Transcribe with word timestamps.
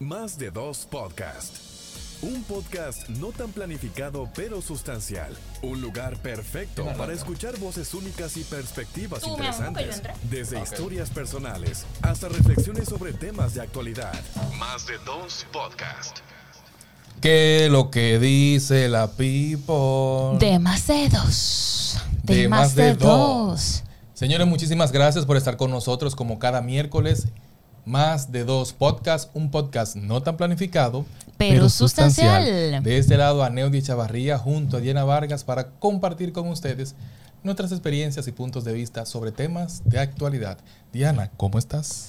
Más 0.00 0.38
de 0.38 0.52
dos 0.52 0.86
podcast. 0.88 1.56
Un 2.22 2.44
podcast 2.44 3.08
no 3.08 3.32
tan 3.32 3.50
planificado 3.50 4.28
pero 4.36 4.62
sustancial. 4.62 5.36
Un 5.60 5.80
lugar 5.80 6.16
perfecto 6.18 6.86
para 6.96 7.12
escuchar 7.12 7.58
voces 7.58 7.92
únicas 7.94 8.36
y 8.36 8.44
perspectivas 8.44 9.22
Tú, 9.22 9.30
interesantes. 9.30 10.00
Desde 10.30 10.62
historias 10.62 11.10
personales 11.10 11.84
hasta 12.02 12.28
reflexiones 12.28 12.88
sobre 12.88 13.12
temas 13.12 13.54
de 13.54 13.62
actualidad. 13.62 14.14
Más 14.56 14.86
de 14.86 14.98
dos 15.04 15.44
podcast. 15.52 16.18
Que 17.20 17.66
lo 17.68 17.90
que 17.90 18.20
dice 18.20 18.88
la 18.88 19.08
people. 19.08 20.38
De 20.38 20.60
más 20.60 20.86
de 20.86 21.08
dos. 21.08 21.98
De, 22.22 22.36
De 22.36 22.48
más, 22.48 22.60
más 22.60 22.74
de, 22.76 22.84
de 22.84 22.94
dos. 22.94 23.82
Señores, 24.14 24.46
muchísimas 24.46 24.92
gracias 24.92 25.26
por 25.26 25.36
estar 25.36 25.56
con 25.56 25.72
nosotros 25.72 26.14
como 26.14 26.38
cada 26.38 26.60
miércoles. 26.62 27.26
Más 27.88 28.30
de 28.30 28.44
dos 28.44 28.74
podcasts, 28.74 29.30
un 29.32 29.50
podcast 29.50 29.96
no 29.96 30.22
tan 30.22 30.36
planificado, 30.36 31.06
Pero 31.38 31.70
sustancial. 31.70 32.82
De 32.82 32.98
este 32.98 33.16
lado, 33.16 33.42
a 33.42 33.48
Neudi 33.48 33.80
Chavarría 33.80 34.36
junto 34.36 34.76
a 34.76 34.80
Diana 34.80 35.04
Vargas 35.04 35.42
para 35.42 35.70
compartir 35.70 36.34
con 36.34 36.48
ustedes 36.48 36.94
nuestras 37.42 37.72
experiencias 37.72 38.28
y 38.28 38.32
puntos 38.32 38.64
de 38.64 38.74
vista 38.74 39.06
sobre 39.06 39.32
temas 39.32 39.80
de 39.86 40.00
actualidad. 40.00 40.58
Diana, 40.92 41.30
¿cómo 41.38 41.58
estás? 41.58 42.08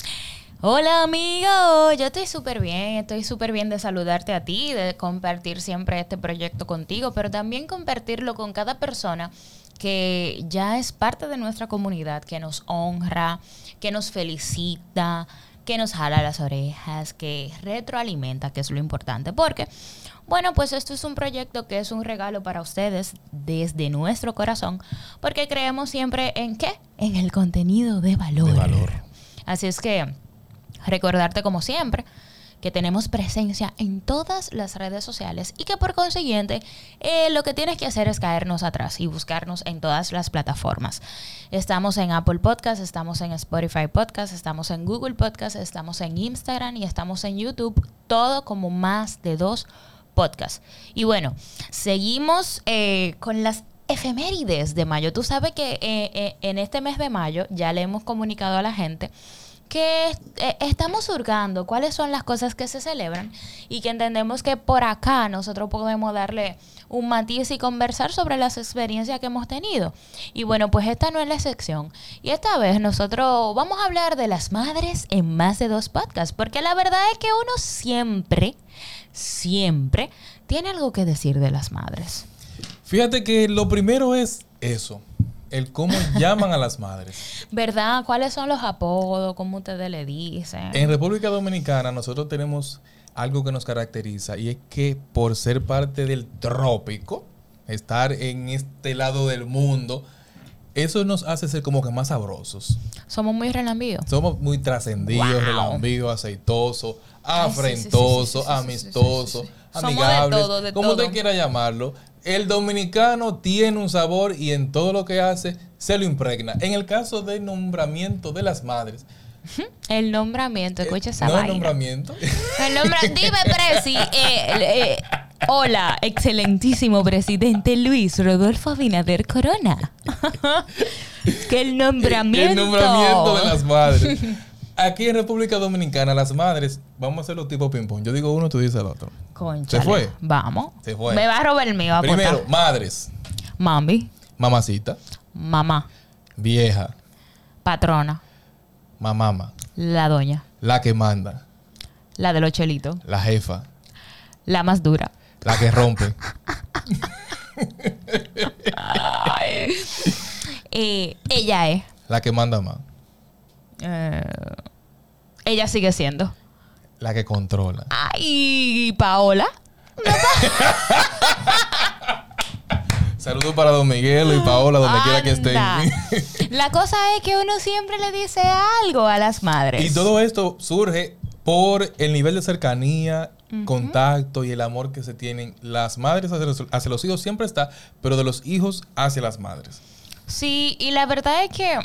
Hola 0.59 1.03
amigo, 1.03 1.93
yo 1.97 2.07
estoy 2.07 2.27
súper 2.27 2.59
bien, 2.59 2.97
estoy 2.97 3.23
súper 3.23 3.53
bien 3.53 3.69
de 3.69 3.80
saludarte 3.80 4.33
a 4.33 4.43
ti, 4.43 4.73
de 4.73 4.97
compartir 4.97 5.61
siempre 5.61 6.02
este 6.02 6.17
proyecto 6.17 6.67
contigo, 6.67 7.13
pero 7.13 7.31
también 7.31 7.67
compartirlo 7.67 8.35
con 8.35 8.52
cada 8.52 8.80
persona 8.80 9.31
que 9.77 10.43
ya 10.49 10.77
es 10.77 10.91
parte 10.91 11.30
de 11.30 11.38
nuestra 11.38 11.67
comunidad, 11.67 12.21
que 12.21 12.41
nos 12.41 12.63
honra, 12.66 13.39
que 13.80 13.91
nos 13.91 14.11
felicita, 14.11 15.25
que 15.69 15.77
nos 15.77 15.93
jala 15.93 16.23
las 16.23 16.39
orejas, 16.39 17.13
que 17.13 17.51
retroalimenta, 17.61 18.49
que 18.49 18.59
es 18.59 18.71
lo 18.71 18.79
importante, 18.79 19.33
porque, 19.33 19.67
bueno, 20.25 20.55
pues 20.55 20.73
esto 20.73 20.95
es 20.95 21.03
un 21.03 21.13
proyecto 21.13 21.67
que 21.67 21.77
es 21.77 21.91
un 21.91 22.03
regalo 22.03 22.41
para 22.41 22.59
ustedes 22.59 23.13
desde 23.31 23.91
nuestro 23.91 24.33
corazón, 24.33 24.81
porque 25.19 25.47
creemos 25.47 25.91
siempre 25.91 26.33
en 26.35 26.55
qué? 26.55 26.79
En 26.97 27.16
el 27.16 27.31
contenido 27.31 28.02
de 28.02 28.16
valor. 28.16 28.49
De 28.49 28.57
valor. 28.57 28.91
Así 29.45 29.67
es 29.67 29.79
que 29.79 30.11
recordarte 30.88 31.44
como 31.44 31.61
siempre 31.61 32.03
que 32.61 32.71
tenemos 32.71 33.07
presencia 33.07 33.73
en 33.77 34.02
todas 34.02 34.53
las 34.53 34.75
redes 34.75 35.03
sociales 35.03 35.53
y 35.57 35.63
que 35.63 35.77
por 35.77 35.93
consiguiente 35.93 36.61
eh, 36.99 37.29
lo 37.31 37.43
que 37.43 37.53
tienes 37.53 37.77
que 37.77 37.85
hacer 37.85 38.07
es 38.07 38.19
caernos 38.19 38.63
atrás 38.63 38.99
y 38.99 39.07
buscarnos 39.07 39.63
en 39.66 39.79
todas 39.79 40.11
las 40.11 40.29
plataformas. 40.29 41.01
Estamos 41.51 41.97
en 41.97 42.11
Apple 42.11 42.39
Podcast, 42.39 42.81
estamos 42.81 43.21
en 43.21 43.31
Spotify 43.31 43.88
Podcast, 43.88 44.33
estamos 44.33 44.71
en 44.71 44.85
Google 44.85 45.16
Podcast, 45.16 45.55
estamos 45.55 46.01
en 46.01 46.17
Instagram 46.17 46.77
y 46.77 46.83
estamos 46.83 47.23
en 47.23 47.38
YouTube, 47.38 47.88
todo 48.07 48.43
como 48.43 48.69
más 48.69 49.21
de 49.21 49.38
dos 49.38 49.67
podcasts. 50.13 50.61
Y 50.94 51.05
bueno, 51.05 51.35
seguimos 51.69 52.61
eh, 52.66 53.16
con 53.19 53.44
las 53.44 53.63
efemérides 53.88 54.75
de 54.75 54.85
mayo. 54.85 55.13
Tú 55.13 55.23
sabes 55.23 55.53
que 55.53 55.79
eh, 55.81 56.35
en 56.41 56.57
este 56.57 56.81
mes 56.81 56.97
de 56.97 57.09
mayo 57.09 57.47
ya 57.49 57.73
le 57.73 57.81
hemos 57.81 58.03
comunicado 58.03 58.57
a 58.57 58.61
la 58.61 58.73
gente 58.73 59.11
que 59.70 60.09
eh, 60.38 60.58
estamos 60.59 61.08
hurgando 61.09 61.66
cuáles 61.66 61.94
son 61.94 62.12
las 62.12 62.23
cosas 62.23 62.56
que 62.56 62.67
se 62.67 62.81
celebran 62.81 63.31
y 63.70 63.81
que 63.81 63.89
entendemos 63.89 64.44
que 64.44 64.58
por 64.58 64.84
acá 64.84 65.30
nosotros 65.30 65.70
podemos 65.70 66.12
darle 66.14 66.58
un 66.89 67.08
matiz 67.08 67.52
y 67.52 67.59
conversar 67.59 68.12
sobre 68.12 68.36
las 68.36 68.58
experiencias 68.58 69.20
que 69.20 69.28
hemos 69.28 69.47
tenido. 69.47 69.94
Y 70.34 70.44
bueno, 70.44 70.72
pues 70.72 70.88
esta 70.88 71.12
no 71.12 71.20
es 71.20 71.28
la 71.28 71.36
excepción. 71.36 71.94
Y 72.23 72.31
esta 72.31 72.58
vez 72.58 72.81
nosotros 72.81 73.56
vamos 73.56 73.78
a 73.80 73.86
hablar 73.86 74.16
de 74.16 74.28
las 74.28 74.52
madres 74.52 75.06
en 75.12 75.38
más 75.38 75.59
de 75.59 75.67
dos 75.67 75.88
podcasts, 75.88 76.34
porque 76.36 76.64
la 76.64 76.73
verdad 76.73 77.00
es 77.12 77.20
que 77.20 77.28
uno 77.28 77.52
siempre, 77.58 78.56
siempre 79.12 80.09
tiene 80.47 80.70
algo 80.70 80.92
que 80.92 81.06
decir 81.06 81.40
de 81.40 81.52
las 81.52 81.72
madres. 81.72 82.25
Fíjate 82.84 83.23
que 83.23 83.47
lo 83.47 83.70
primero 83.70 84.16
es 84.16 84.40
eso, 84.62 85.00
el 85.52 85.72
cómo 85.72 85.94
llaman 86.18 86.51
a 86.51 86.57
las 86.57 86.79
madres. 86.79 87.47
¿Verdad? 87.51 88.03
¿Cuáles 88.06 88.34
son 88.34 88.50
los 88.50 88.63
apodos? 88.63 89.34
¿Cómo 89.35 89.57
ustedes 89.57 89.90
le 89.90 90.06
dicen? 90.06 90.72
En 90.75 90.90
República 90.90 91.29
Dominicana 91.29 91.91
nosotros 91.91 92.28
tenemos 92.29 92.81
algo 93.16 93.44
que 93.44 93.51
nos 93.51 93.66
caracteriza 93.66 94.38
y 94.38 94.50
es 94.50 94.57
que 94.69 94.97
por 95.13 95.35
ser 95.35 95.63
parte 95.66 96.06
del 96.06 96.25
trópico, 96.40 97.25
estar 97.68 98.12
en 98.13 98.50
este 98.50 98.96
lado 98.96 99.28
del 99.28 99.46
mundo, 99.46 100.03
eso 100.75 101.03
nos 101.03 101.23
hace 101.23 101.47
ser 101.47 101.62
como 101.62 101.81
que 101.81 101.90
más 101.90 102.07
sabrosos. 102.09 102.78
Somos 103.07 103.34
muy 103.34 103.52
relambíos. 103.52 104.02
Somos 104.07 104.40
muy 104.40 104.59
trascendidos, 104.59 105.28
Wow. 105.28 105.40
relambíos, 105.41 106.13
aceitosos, 106.13 106.96
afrentosos, 107.23 108.47
amistosos, 108.47 109.47
amigables, 109.73 110.73
como 110.73 110.91
usted 110.91 111.12
quiera 111.12 111.34
llamarlo. 111.34 111.94
El 112.24 112.47
dominicano 112.47 113.35
tiene 113.38 113.78
un 113.78 113.90
sabor 113.90 114.35
y 114.38 114.52
en 114.52 114.72
todo 114.72 114.94
lo 114.94 115.06
que 115.06 115.22
hace 115.22 115.57
se 115.78 115.97
lo 115.97 116.06
impregna. 116.06 116.53
En 116.59 116.74
el 116.74 116.85
caso 116.85 117.22
del 117.22 117.46
nombramiento 117.46 118.31
de 118.34 118.44
las 118.44 118.63
madres, 118.63 119.06
El 119.88 120.12
nombramiento, 120.12 120.81
escucha 120.81 121.12
esa 121.12 121.25
no 121.25 121.31
el 121.31 121.38
vaina. 121.38 121.53
nombramiento, 121.53 122.16
El 122.68 122.75
nombre, 122.75 122.97
dime, 123.16 123.38
Presi. 123.46 123.96
eh, 123.96 124.08
eh, 124.13 124.97
hola, 125.47 125.97
excelentísimo 126.02 127.03
presidente 127.03 127.75
Luis 127.78 128.19
Rodolfo 128.19 128.72
Abinader 128.72 129.25
Corona. 129.25 129.91
que 131.50 131.62
el 131.62 131.78
nombramiento. 131.78 132.50
el 132.52 132.56
nombramiento 132.58 133.38
de 133.40 133.46
las 133.46 133.63
madres. 133.63 134.19
Aquí 134.81 135.09
en 135.09 135.16
República 135.16 135.57
Dominicana, 135.57 136.13
las 136.13 136.34
madres, 136.34 136.79
vamos 136.97 137.17
a 137.17 137.22
hacerlo 137.22 137.47
tipo 137.47 137.69
ping-pong. 137.69 138.01
Yo 138.03 138.13
digo 138.13 138.31
uno, 138.34 138.47
tú 138.47 138.59
dices 138.59 138.79
el 138.79 138.88
otro. 138.88 139.12
Cónchale. 139.34 139.84
Se 139.84 139.90
fue. 139.90 140.09
Vamos. 140.22 140.72
Se 140.84 140.95
fue. 140.95 141.13
Me 141.16 141.28
va 141.28 141.38
a 141.38 141.44
robar 141.44 141.67
el 141.67 141.75
mío. 141.75 141.95
Primero, 142.01 142.44
madres, 142.47 143.12
Mami, 143.57 144.09
mamacita, 144.38 144.97
mamá, 145.34 145.85
vieja, 146.38 146.95
patrona, 147.62 148.22
mamama, 149.01 149.51
la 149.75 150.07
doña, 150.07 150.44
la 150.62 150.79
que 150.79 150.94
manda, 150.94 151.46
la 152.16 152.31
de 152.31 152.40
los 152.40 152.53
chelitos, 152.53 152.96
la 153.03 153.19
jefa, 153.19 153.63
la 154.46 154.63
más 154.63 154.81
dura. 154.81 155.11
la 155.41 155.57
que 155.59 155.72
rompe. 155.72 156.13
Eh, 160.72 161.17
ella 161.29 161.67
es. 161.69 161.84
La 162.07 162.22
que 162.22 162.31
manda 162.31 162.61
más. 162.61 162.78
Eh, 163.81 164.22
ella 165.45 165.67
sigue 165.67 165.91
siendo. 165.91 166.34
La 167.00 167.13
que 167.13 167.25
controla. 167.25 167.85
Ay, 167.90 168.94
Paola. 168.97 169.47
Saludos 173.17 173.53
para 173.53 173.72
Don 173.72 173.88
Miguel 173.88 174.34
y 174.34 174.40
Paola, 174.45 174.79
donde 174.79 175.01
quiera 175.01 175.22
que 175.22 175.31
estén. 175.31 175.53
La 176.51 176.72
cosa 176.72 176.95
es 177.16 177.22
que 177.22 177.35
uno 177.38 177.59
siempre 177.59 177.97
le 178.00 178.12
dice 178.13 178.41
algo 178.84 179.06
a 179.06 179.17
las 179.17 179.44
madres. 179.44 179.84
y 179.84 179.94
todo 179.94 180.19
esto 180.22 180.56
surge 180.59 181.17
por 181.44 181.94
el 181.97 182.13
nivel 182.13 182.35
de 182.35 182.41
cercanía, 182.41 183.31
contacto 183.66 184.44
y 184.44 184.51
el 184.51 184.61
amor 184.61 184.91
que 184.91 185.03
se 185.03 185.13
tienen 185.13 185.56
las 185.61 185.97
madres 185.97 186.31
hacia 186.31 186.46
los, 186.46 186.63
hacia 186.72 186.90
los 186.90 187.03
hijos 187.03 187.22
siempre 187.22 187.46
está, 187.46 187.69
pero 188.01 188.16
de 188.16 188.23
los 188.23 188.41
hijos 188.46 188.84
hacia 188.96 189.22
las 189.22 189.40
madres. 189.40 189.81
Sí, 190.28 190.78
y 190.79 190.91
la 190.91 191.06
verdad 191.06 191.44
es 191.44 191.50
que 191.50 191.79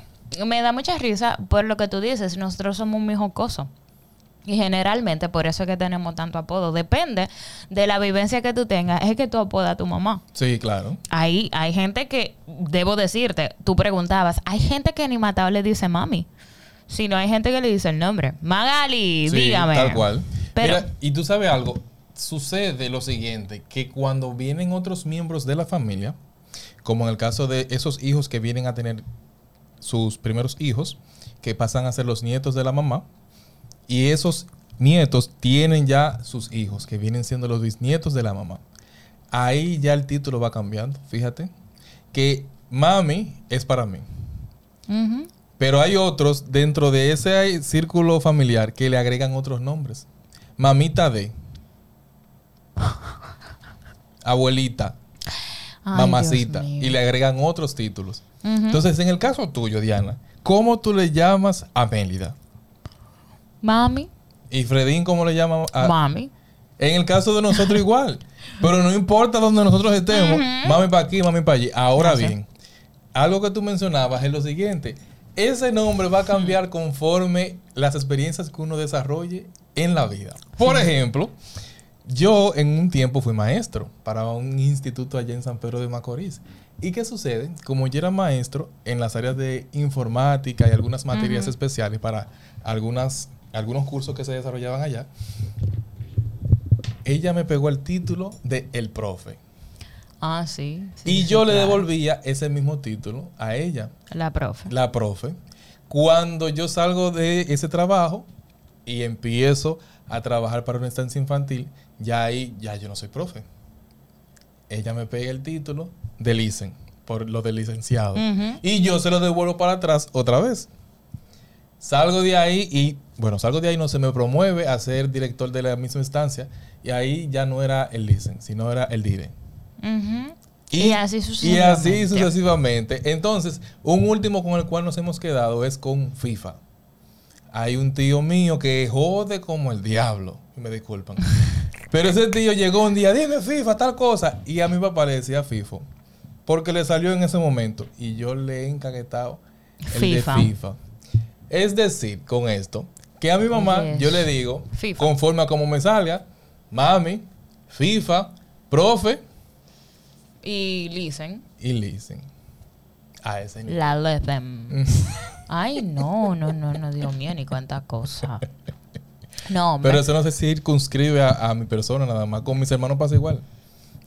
me 0.44 0.62
da 0.62 0.72
mucha 0.72 0.98
risa 0.98 1.38
por 1.48 1.64
lo 1.64 1.76
que 1.76 1.88
tú 1.88 2.00
dices. 2.00 2.36
Nosotros 2.36 2.76
somos 2.76 3.00
muy 3.00 3.14
jocosos. 3.14 3.66
Y 4.46 4.56
generalmente 4.56 5.30
por 5.30 5.46
eso 5.46 5.62
es 5.62 5.66
que 5.66 5.76
tenemos 5.76 6.14
tanto 6.14 6.38
apodo. 6.38 6.72
Depende 6.72 7.28
de 7.70 7.86
la 7.86 7.98
vivencia 7.98 8.42
que 8.42 8.52
tú 8.52 8.66
tengas. 8.66 9.02
Es 9.02 9.16
que 9.16 9.26
tú 9.26 9.38
apodas 9.38 9.70
a 9.70 9.76
tu 9.76 9.86
mamá. 9.86 10.22
Sí, 10.34 10.58
claro. 10.58 10.96
Hay, 11.08 11.48
hay 11.52 11.72
gente 11.72 12.08
que, 12.08 12.34
debo 12.46 12.96
decirte, 12.96 13.54
tú 13.64 13.74
preguntabas, 13.74 14.40
hay 14.44 14.58
gente 14.58 14.92
que 14.92 15.08
ni 15.08 15.16
matado 15.16 15.50
le 15.50 15.62
dice 15.62 15.88
mami. 15.88 16.26
Si 16.86 17.08
no 17.08 17.16
hay 17.16 17.28
gente 17.28 17.50
que 17.50 17.60
le 17.62 17.68
dice 17.68 17.88
el 17.88 17.98
nombre. 17.98 18.34
Magali, 18.42 19.28
Sí, 19.30 19.36
dígame. 19.36 19.74
Tal 19.74 19.94
cual. 19.94 20.22
Pero, 20.52 20.74
Mira, 20.74 20.92
y 21.00 21.10
tú 21.10 21.24
sabes 21.24 21.48
algo, 21.48 21.78
sucede 22.14 22.90
lo 22.90 23.00
siguiente, 23.00 23.62
que 23.68 23.88
cuando 23.88 24.34
vienen 24.34 24.72
otros 24.72 25.06
miembros 25.06 25.46
de 25.46 25.56
la 25.56 25.64
familia, 25.64 26.14
como 26.82 27.04
en 27.04 27.10
el 27.10 27.16
caso 27.16 27.46
de 27.46 27.66
esos 27.70 28.02
hijos 28.02 28.28
que 28.28 28.38
vienen 28.38 28.66
a 28.66 28.74
tener 28.74 29.02
sus 29.84 30.16
primeros 30.16 30.56
hijos, 30.58 30.96
que 31.42 31.54
pasan 31.54 31.84
a 31.84 31.92
ser 31.92 32.06
los 32.06 32.22
nietos 32.22 32.54
de 32.54 32.64
la 32.64 32.72
mamá, 32.72 33.04
y 33.86 34.06
esos 34.06 34.46
nietos 34.78 35.30
tienen 35.40 35.86
ya 35.86 36.24
sus 36.24 36.50
hijos, 36.52 36.86
que 36.86 36.96
vienen 36.96 37.22
siendo 37.22 37.48
los 37.48 37.60
bisnietos 37.60 38.14
de 38.14 38.22
la 38.22 38.32
mamá. 38.32 38.60
Ahí 39.30 39.78
ya 39.78 39.92
el 39.92 40.06
título 40.06 40.40
va 40.40 40.50
cambiando, 40.50 40.98
fíjate, 41.08 41.50
que 42.12 42.46
mami 42.70 43.34
es 43.50 43.66
para 43.66 43.84
mí. 43.84 43.98
Pero 45.58 45.80
hay 45.80 45.96
otros 45.96 46.50
dentro 46.50 46.90
de 46.90 47.12
ese 47.12 47.62
círculo 47.62 48.20
familiar 48.20 48.72
que 48.72 48.88
le 48.88 48.96
agregan 48.96 49.34
otros 49.34 49.60
nombres. 49.60 50.06
Mamita 50.56 51.10
de. 51.10 51.30
Abuelita. 54.24 54.96
Ay, 55.84 55.98
mamacita. 55.98 56.64
Y 56.64 56.90
le 56.90 56.98
agregan 56.98 57.36
otros 57.40 57.74
títulos. 57.74 58.22
Entonces, 58.44 58.98
en 58.98 59.08
el 59.08 59.18
caso 59.18 59.48
tuyo, 59.48 59.80
Diana, 59.80 60.18
¿cómo 60.42 60.78
tú 60.78 60.92
le 60.92 61.10
llamas 61.10 61.66
a 61.72 61.86
Mélida? 61.86 62.34
Mami. 63.62 64.10
¿Y 64.50 64.64
Fredín 64.64 65.02
cómo 65.02 65.24
le 65.24 65.34
llama 65.34 65.64
a, 65.72 65.88
Mami. 65.88 66.30
En 66.78 66.96
el 66.96 67.04
caso 67.06 67.34
de 67.34 67.40
nosotros 67.40 67.78
igual. 67.78 68.18
Pero 68.60 68.82
no 68.82 68.92
importa 68.92 69.40
donde 69.40 69.64
nosotros 69.64 69.94
estemos, 69.94 70.38
mami 70.68 70.88
para 70.88 71.06
aquí, 71.06 71.22
mami 71.22 71.40
para 71.40 71.56
allí. 71.56 71.70
Ahora 71.74 72.10
Ah, 72.10 72.14
bien, 72.14 72.46
algo 73.14 73.40
que 73.40 73.50
tú 73.50 73.62
mencionabas 73.62 74.22
es 74.22 74.30
lo 74.30 74.42
siguiente. 74.42 74.96
Ese 75.36 75.72
nombre 75.72 76.08
va 76.08 76.20
a 76.20 76.24
cambiar 76.24 76.68
conforme 76.68 77.58
las 77.74 77.94
experiencias 77.94 78.50
que 78.50 78.60
uno 78.60 78.76
desarrolle 78.76 79.46
en 79.74 79.94
la 79.94 80.06
vida. 80.06 80.34
Por 80.58 80.76
ejemplo, 80.76 81.30
yo 82.06 82.52
en 82.54 82.78
un 82.78 82.90
tiempo 82.90 83.20
fui 83.20 83.32
maestro 83.32 83.88
para 84.02 84.26
un 84.28 84.58
instituto 84.58 85.16
allá 85.18 85.34
en 85.34 85.42
San 85.42 85.58
Pedro 85.58 85.80
de 85.80 85.88
Macorís. 85.88 86.40
¿Y 86.80 86.92
qué 86.92 87.04
sucede? 87.04 87.50
Como 87.64 87.86
yo 87.86 87.98
era 87.98 88.10
maestro 88.10 88.68
en 88.84 89.00
las 89.00 89.16
áreas 89.16 89.36
de 89.36 89.66
informática 89.72 90.66
y 90.68 90.72
algunas 90.72 91.06
materias 91.06 91.46
especiales 91.46 91.98
para 92.00 92.28
algunas, 92.62 93.28
algunos 93.52 93.84
cursos 93.88 94.14
que 94.14 94.24
se 94.24 94.32
desarrollaban 94.32 94.82
allá, 94.82 95.06
ella 97.04 97.32
me 97.32 97.44
pegó 97.44 97.68
el 97.68 97.78
título 97.78 98.30
de 98.42 98.68
El 98.72 98.90
Profe. 98.90 99.38
Ah, 100.20 100.46
sí. 100.46 100.82
sí, 100.96 101.10
y 101.10 101.22
sí, 101.22 101.28
yo 101.28 101.44
le 101.44 101.52
claro. 101.52 101.66
devolvía 101.68 102.20
ese 102.24 102.48
mismo 102.48 102.78
título 102.78 103.28
a 103.38 103.56
ella, 103.56 103.90
La 104.10 104.32
profe. 104.32 104.70
la 104.70 104.90
profe. 104.90 105.34
Cuando 105.88 106.48
yo 106.48 106.66
salgo 106.66 107.10
de 107.10 107.42
ese 107.42 107.68
trabajo 107.68 108.24
y 108.86 109.02
empiezo 109.02 109.78
a 110.08 110.20
trabajar 110.20 110.64
para 110.64 110.78
una 110.78 110.88
estancia 110.88 111.20
infantil, 111.20 111.68
ya 111.98 112.24
ahí, 112.24 112.54
ya 112.58 112.76
yo 112.76 112.88
no 112.88 112.96
soy 112.96 113.08
profe. 113.08 113.42
Ella 114.68 114.94
me 114.94 115.06
pega 115.06 115.30
el 115.30 115.42
título 115.42 115.90
de 116.18 116.34
licen, 116.34 116.72
por 117.04 117.28
lo 117.28 117.42
de 117.42 117.52
licenciado. 117.52 118.16
Y 118.62 118.82
yo 118.82 118.98
se 118.98 119.10
lo 119.10 119.20
devuelvo 119.20 119.56
para 119.56 119.72
atrás 119.72 120.08
otra 120.12 120.40
vez. 120.40 120.68
Salgo 121.78 122.22
de 122.22 122.36
ahí 122.36 122.68
y, 122.72 122.96
bueno, 123.18 123.38
salgo 123.38 123.60
de 123.60 123.68
ahí, 123.68 123.76
no 123.76 123.88
se 123.88 123.98
me 123.98 124.10
promueve 124.12 124.66
a 124.66 124.78
ser 124.78 125.10
director 125.10 125.52
de 125.52 125.62
la 125.62 125.76
misma 125.76 126.00
estancia. 126.00 126.48
Y 126.82 126.90
ahí 126.90 127.28
ya 127.30 127.46
no 127.46 127.62
era 127.62 127.84
el 127.84 128.06
licen, 128.06 128.40
sino 128.40 128.70
era 128.72 128.84
el 128.84 129.02
dire. 129.02 129.30
Y, 130.70 130.92
así 130.92 131.18
Y 131.18 131.22
sucesivamente. 131.22 131.70
así 131.70 132.08
sucesivamente. 132.08 133.12
Entonces, 133.12 133.60
un 133.82 134.08
último 134.08 134.42
con 134.42 134.54
el 134.54 134.64
cual 134.66 134.84
nos 134.84 134.96
hemos 134.98 135.20
quedado 135.20 135.64
es 135.64 135.78
con 135.78 136.16
FIFA. 136.16 136.56
Hay 137.56 137.76
un 137.76 137.94
tío 137.94 138.20
mío 138.20 138.58
que 138.58 138.88
jode 138.90 139.40
como 139.40 139.70
el 139.70 139.80
diablo. 139.82 140.38
Me 140.56 140.70
disculpan. 140.70 141.16
Pero 141.92 142.08
ese 142.08 142.26
tío 142.26 142.52
llegó 142.52 142.82
un 142.82 142.94
día, 142.94 143.12
dime 143.12 143.40
FIFA, 143.40 143.76
tal 143.76 143.94
cosa. 143.94 144.40
Y 144.44 144.58
a 144.60 144.66
mi 144.66 144.78
papá 144.78 145.06
le 145.06 145.12
decía 145.12 145.44
FIFO. 145.44 145.80
Porque 146.44 146.72
le 146.72 146.84
salió 146.84 147.12
en 147.12 147.22
ese 147.22 147.38
momento. 147.38 147.86
Y 147.96 148.16
yo 148.16 148.34
le 148.34 148.64
he 148.64 148.68
encaquetado 148.68 149.38
el 149.78 149.86
FIFA. 149.86 150.36
de 150.36 150.42
FIFA. 150.42 150.74
Es 151.48 151.76
decir, 151.76 152.20
con 152.24 152.48
esto, 152.48 152.86
que 153.20 153.30
a 153.30 153.38
mi 153.38 153.48
mamá 153.48 153.84
Yes. 153.84 153.98
yo 154.00 154.10
le 154.10 154.24
digo, 154.24 154.64
FIFA. 154.72 154.98
conforme 154.98 155.42
a 155.42 155.46
como 155.46 155.64
me 155.66 155.80
salga, 155.80 156.26
mami, 156.72 157.22
FIFA, 157.68 158.32
profe 158.68 159.20
Y 160.42 160.88
listen. 160.90 161.40
y 161.60 161.72
listen. 161.74 162.20
A 163.22 163.40
ese 163.40 163.62
nivel. 163.62 163.78
La 163.78 163.94
let 163.96 164.20
them. 164.22 164.84
Ay, 165.56 165.82
no, 165.82 166.34
no, 166.34 166.52
no, 166.52 166.72
no, 166.72 166.90
Dios 166.92 167.14
mío, 167.14 167.32
ni 167.34 167.46
cuánta 167.46 167.80
cosa. 167.82 168.40
No, 169.50 169.74
hombre. 169.74 169.90
Pero 169.90 170.00
eso 170.02 170.12
no 170.14 170.22
se 170.22 170.32
circunscribe 170.32 171.22
a, 171.22 171.50
a 171.50 171.54
mi 171.54 171.66
persona 171.66 172.06
nada 172.06 172.24
más. 172.26 172.42
Con 172.42 172.58
mis 172.58 172.70
hermanos 172.72 172.96
pasa 172.98 173.14
igual. 173.14 173.40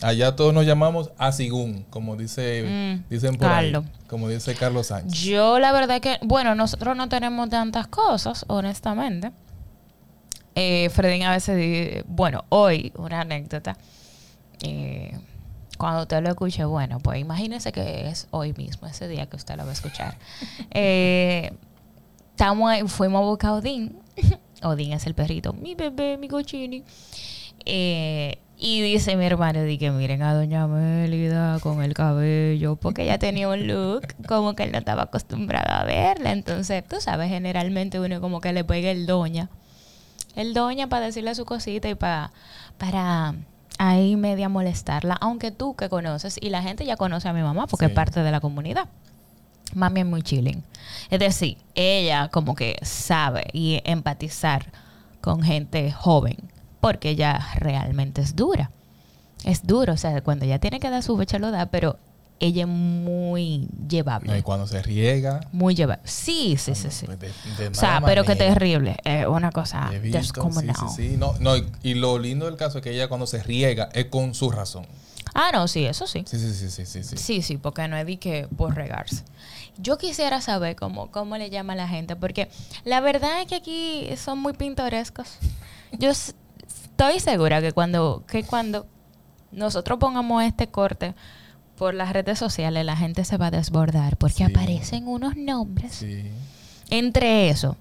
Allá 0.02 0.36
todos 0.36 0.54
nos 0.54 0.66
llamamos 0.66 1.12
Asigún, 1.18 1.86
como 1.90 2.16
dice, 2.16 2.64
Mm, 3.00 3.10
dicen 3.10 3.36
por 3.36 3.48
Carlos. 3.48 3.86
ahí. 3.86 3.92
Como 4.08 4.30
dice 4.30 4.54
Carlos 4.56 4.88
Sánchez. 4.88 5.22
Yo 5.22 5.58
la 5.60 5.72
verdad 5.72 6.02
que, 6.02 6.18
bueno, 6.22 6.54
nosotros 6.56 6.96
no 6.96 7.08
tenemos 7.10 7.50
tantas 7.50 7.88
cosas, 7.88 8.46
honestamente. 8.48 9.32
Eh, 10.56 10.90
Fredín 10.90 11.24
a 11.24 11.32
veces 11.32 11.56
dice, 11.58 12.04
bueno, 12.08 12.46
hoy, 12.50 12.92
una 12.98 13.22
anécdota. 13.22 13.78
eh, 14.64 15.18
cuando 15.78 16.02
usted 16.02 16.22
lo 16.22 16.30
escuche, 16.30 16.66
bueno, 16.66 17.00
pues 17.00 17.20
imagínese 17.20 17.72
que 17.72 18.08
es 18.08 18.28
hoy 18.32 18.54
mismo, 18.54 18.88
ese 18.88 19.08
día 19.08 19.28
que 19.28 19.36
usted 19.36 19.56
lo 19.56 19.64
va 19.64 19.70
a 19.70 19.74
escuchar. 19.74 20.18
Eh, 20.72 21.52
fuimos 22.88 23.22
a 23.22 23.26
buscar 23.26 23.50
a 23.52 23.54
Odín. 23.54 24.00
Odín 24.64 24.94
es 24.94 25.06
el 25.06 25.14
perrito, 25.14 25.54
mi 25.54 25.76
bebé, 25.76 26.18
mi 26.18 26.28
cochini. 26.28 26.84
Eh, 27.66 28.40
y 28.60 28.82
dice 28.82 29.16
mi 29.16 29.26
hermano, 29.26 29.62
di 29.64 29.78
que 29.78 29.92
miren 29.92 30.24
a 30.24 30.34
doña 30.34 30.66
Mélida 30.66 31.60
con 31.60 31.84
el 31.84 31.94
cabello, 31.94 32.76
porque 32.76 33.04
ella 33.04 33.20
tenía 33.20 33.48
un 33.50 33.68
look 33.68 34.16
como 34.28 34.56
que 34.56 34.64
él 34.64 34.72
no 34.72 34.80
estaba 34.80 35.04
acostumbrado 35.04 35.72
a 35.72 35.84
verla. 35.84 36.32
Entonces, 36.32 36.84
tú 36.88 37.00
sabes, 37.00 37.30
generalmente 37.30 38.00
uno 38.00 38.20
como 38.20 38.42
que 38.42 38.54
le 38.54 38.64
pega 38.64 38.90
el 38.90 39.06
doña. 39.06 39.50
El 40.36 40.56
doña 40.56 40.88
para 40.88 41.06
decirle 41.06 41.36
su 41.36 41.46
cosita 41.46 41.88
y 41.88 41.96
para, 41.96 42.32
para 42.80 43.36
ahí 43.78 44.16
media 44.16 44.50
molestarla. 44.50 45.16
Aunque 45.22 45.52
tú 45.52 45.76
que 45.76 45.90
conoces, 45.90 46.38
y 46.42 46.50
la 46.50 46.62
gente 46.62 46.86
ya 46.86 46.98
conoce 46.98 47.28
a 47.30 47.34
mi 47.34 47.42
mamá 47.42 47.68
porque 47.68 47.86
Sí. 47.86 47.92
es 47.92 47.96
parte 47.96 48.22
de 48.22 48.32
la 48.32 48.40
comunidad. 48.40 48.88
Mami 49.76 50.00
es 50.02 50.06
muy 50.06 50.22
chilling. 50.24 50.64
Es 51.10 51.20
decir, 51.20 51.58
ella 51.76 52.30
como 52.30 52.56
que 52.56 52.78
sabe 52.82 53.48
y 53.54 53.82
empatizar 53.84 54.72
con 55.22 55.42
gente 55.42 55.92
joven, 55.92 56.38
porque 56.80 57.10
ella 57.10 57.46
realmente 57.56 58.22
es 58.22 58.36
dura. 58.36 58.72
Es 59.44 59.68
duro, 59.68 59.94
o 59.94 59.98
sea, 59.98 60.22
cuando 60.22 60.46
ella 60.46 60.60
tiene 60.60 60.80
que 60.80 60.90
dar 60.90 61.04
su 61.04 61.18
fecha 61.18 61.38
lo 61.38 61.52
da, 61.52 61.66
pero 61.68 61.98
ella 62.40 62.64
es 62.64 62.68
muy 62.68 63.68
llevable. 63.90 64.32
No, 64.32 64.38
y 64.38 64.42
cuando 64.42 64.68
se 64.68 64.82
riega. 64.82 65.42
Muy 65.52 65.76
llevable. 65.76 66.02
Sí, 66.06 66.56
sí, 66.58 66.76
sí, 66.76 66.90
sí. 66.92 67.06
pues, 67.06 67.20
de- 67.20 67.32
de 67.58 67.68
O 67.70 67.74
sea, 67.74 68.02
pero 68.06 68.24
qué 68.24 68.36
terrible. 68.36 68.98
Es 69.04 69.26
una 69.28 69.52
cosa 69.52 69.90
visto, 70.02 70.18
descomunal. 70.18 70.76
sí, 70.76 70.86
sí, 70.96 71.10
sí. 71.10 71.18
No, 71.18 71.34
no, 71.40 71.58
y, 71.58 71.68
y 71.84 71.94
lo 71.96 72.20
lindo 72.20 72.46
del 72.46 72.56
caso 72.58 72.78
es 72.80 72.84
que 72.84 72.92
ella 72.92 73.08
cuando 73.08 73.28
se 73.28 73.42
riega 73.44 73.90
es 73.94 74.06
con 74.06 74.34
su 74.34 74.52
razón. 74.52 74.86
Ah, 75.34 75.50
no, 75.54 75.68
sí, 75.68 75.86
eso 75.86 76.08
sí. 76.08 76.24
Sí, 76.26 76.40
sí, 76.40 76.54
sí, 76.54 76.70
sí, 76.70 76.86
sí. 76.86 77.04
sí. 77.04 77.18
Sí, 77.18 77.42
sí, 77.42 77.58
porque 77.58 77.88
no 77.88 77.98
es 77.98 78.06
de 78.06 78.18
que 78.18 78.48
por 78.58 78.74
regarse. 78.76 79.24
Yo 79.78 79.98
quisiera 79.98 80.42
saber 80.42 80.76
cómo, 80.76 81.12
cómo 81.12 81.38
le 81.38 81.50
llama 81.52 81.74
a 81.74 81.76
la 81.76 81.88
gente, 81.88 82.16
porque 82.16 82.50
la 82.86 83.02
verdad 83.02 83.42
es 83.42 83.48
que 83.48 83.56
aquí 83.56 84.10
son 84.18 84.40
muy 84.40 84.54
pintorescos. 84.54 85.28
Yo 85.92 86.10
estoy 86.10 87.20
segura 87.20 87.62
que 87.62 87.72
cuando, 87.74 88.24
que 88.28 88.44
cuando 88.44 88.88
nosotros 89.52 90.00
pongamos 90.00 90.44
este 90.44 90.68
corte 90.68 91.14
por 91.78 91.94
las 91.94 92.12
redes 92.12 92.40
sociales, 92.40 92.84
la 92.86 92.96
gente 92.98 93.24
se 93.24 93.38
va 93.38 93.48
a 93.48 93.52
desbordar, 93.52 94.18
porque 94.18 94.36
Sí. 94.36 94.44
aparecen 94.44 95.08
unos 95.08 95.36
nombres. 95.36 95.94
Sí. 95.96 96.32
Entre 96.90 97.50
eso 97.50 97.78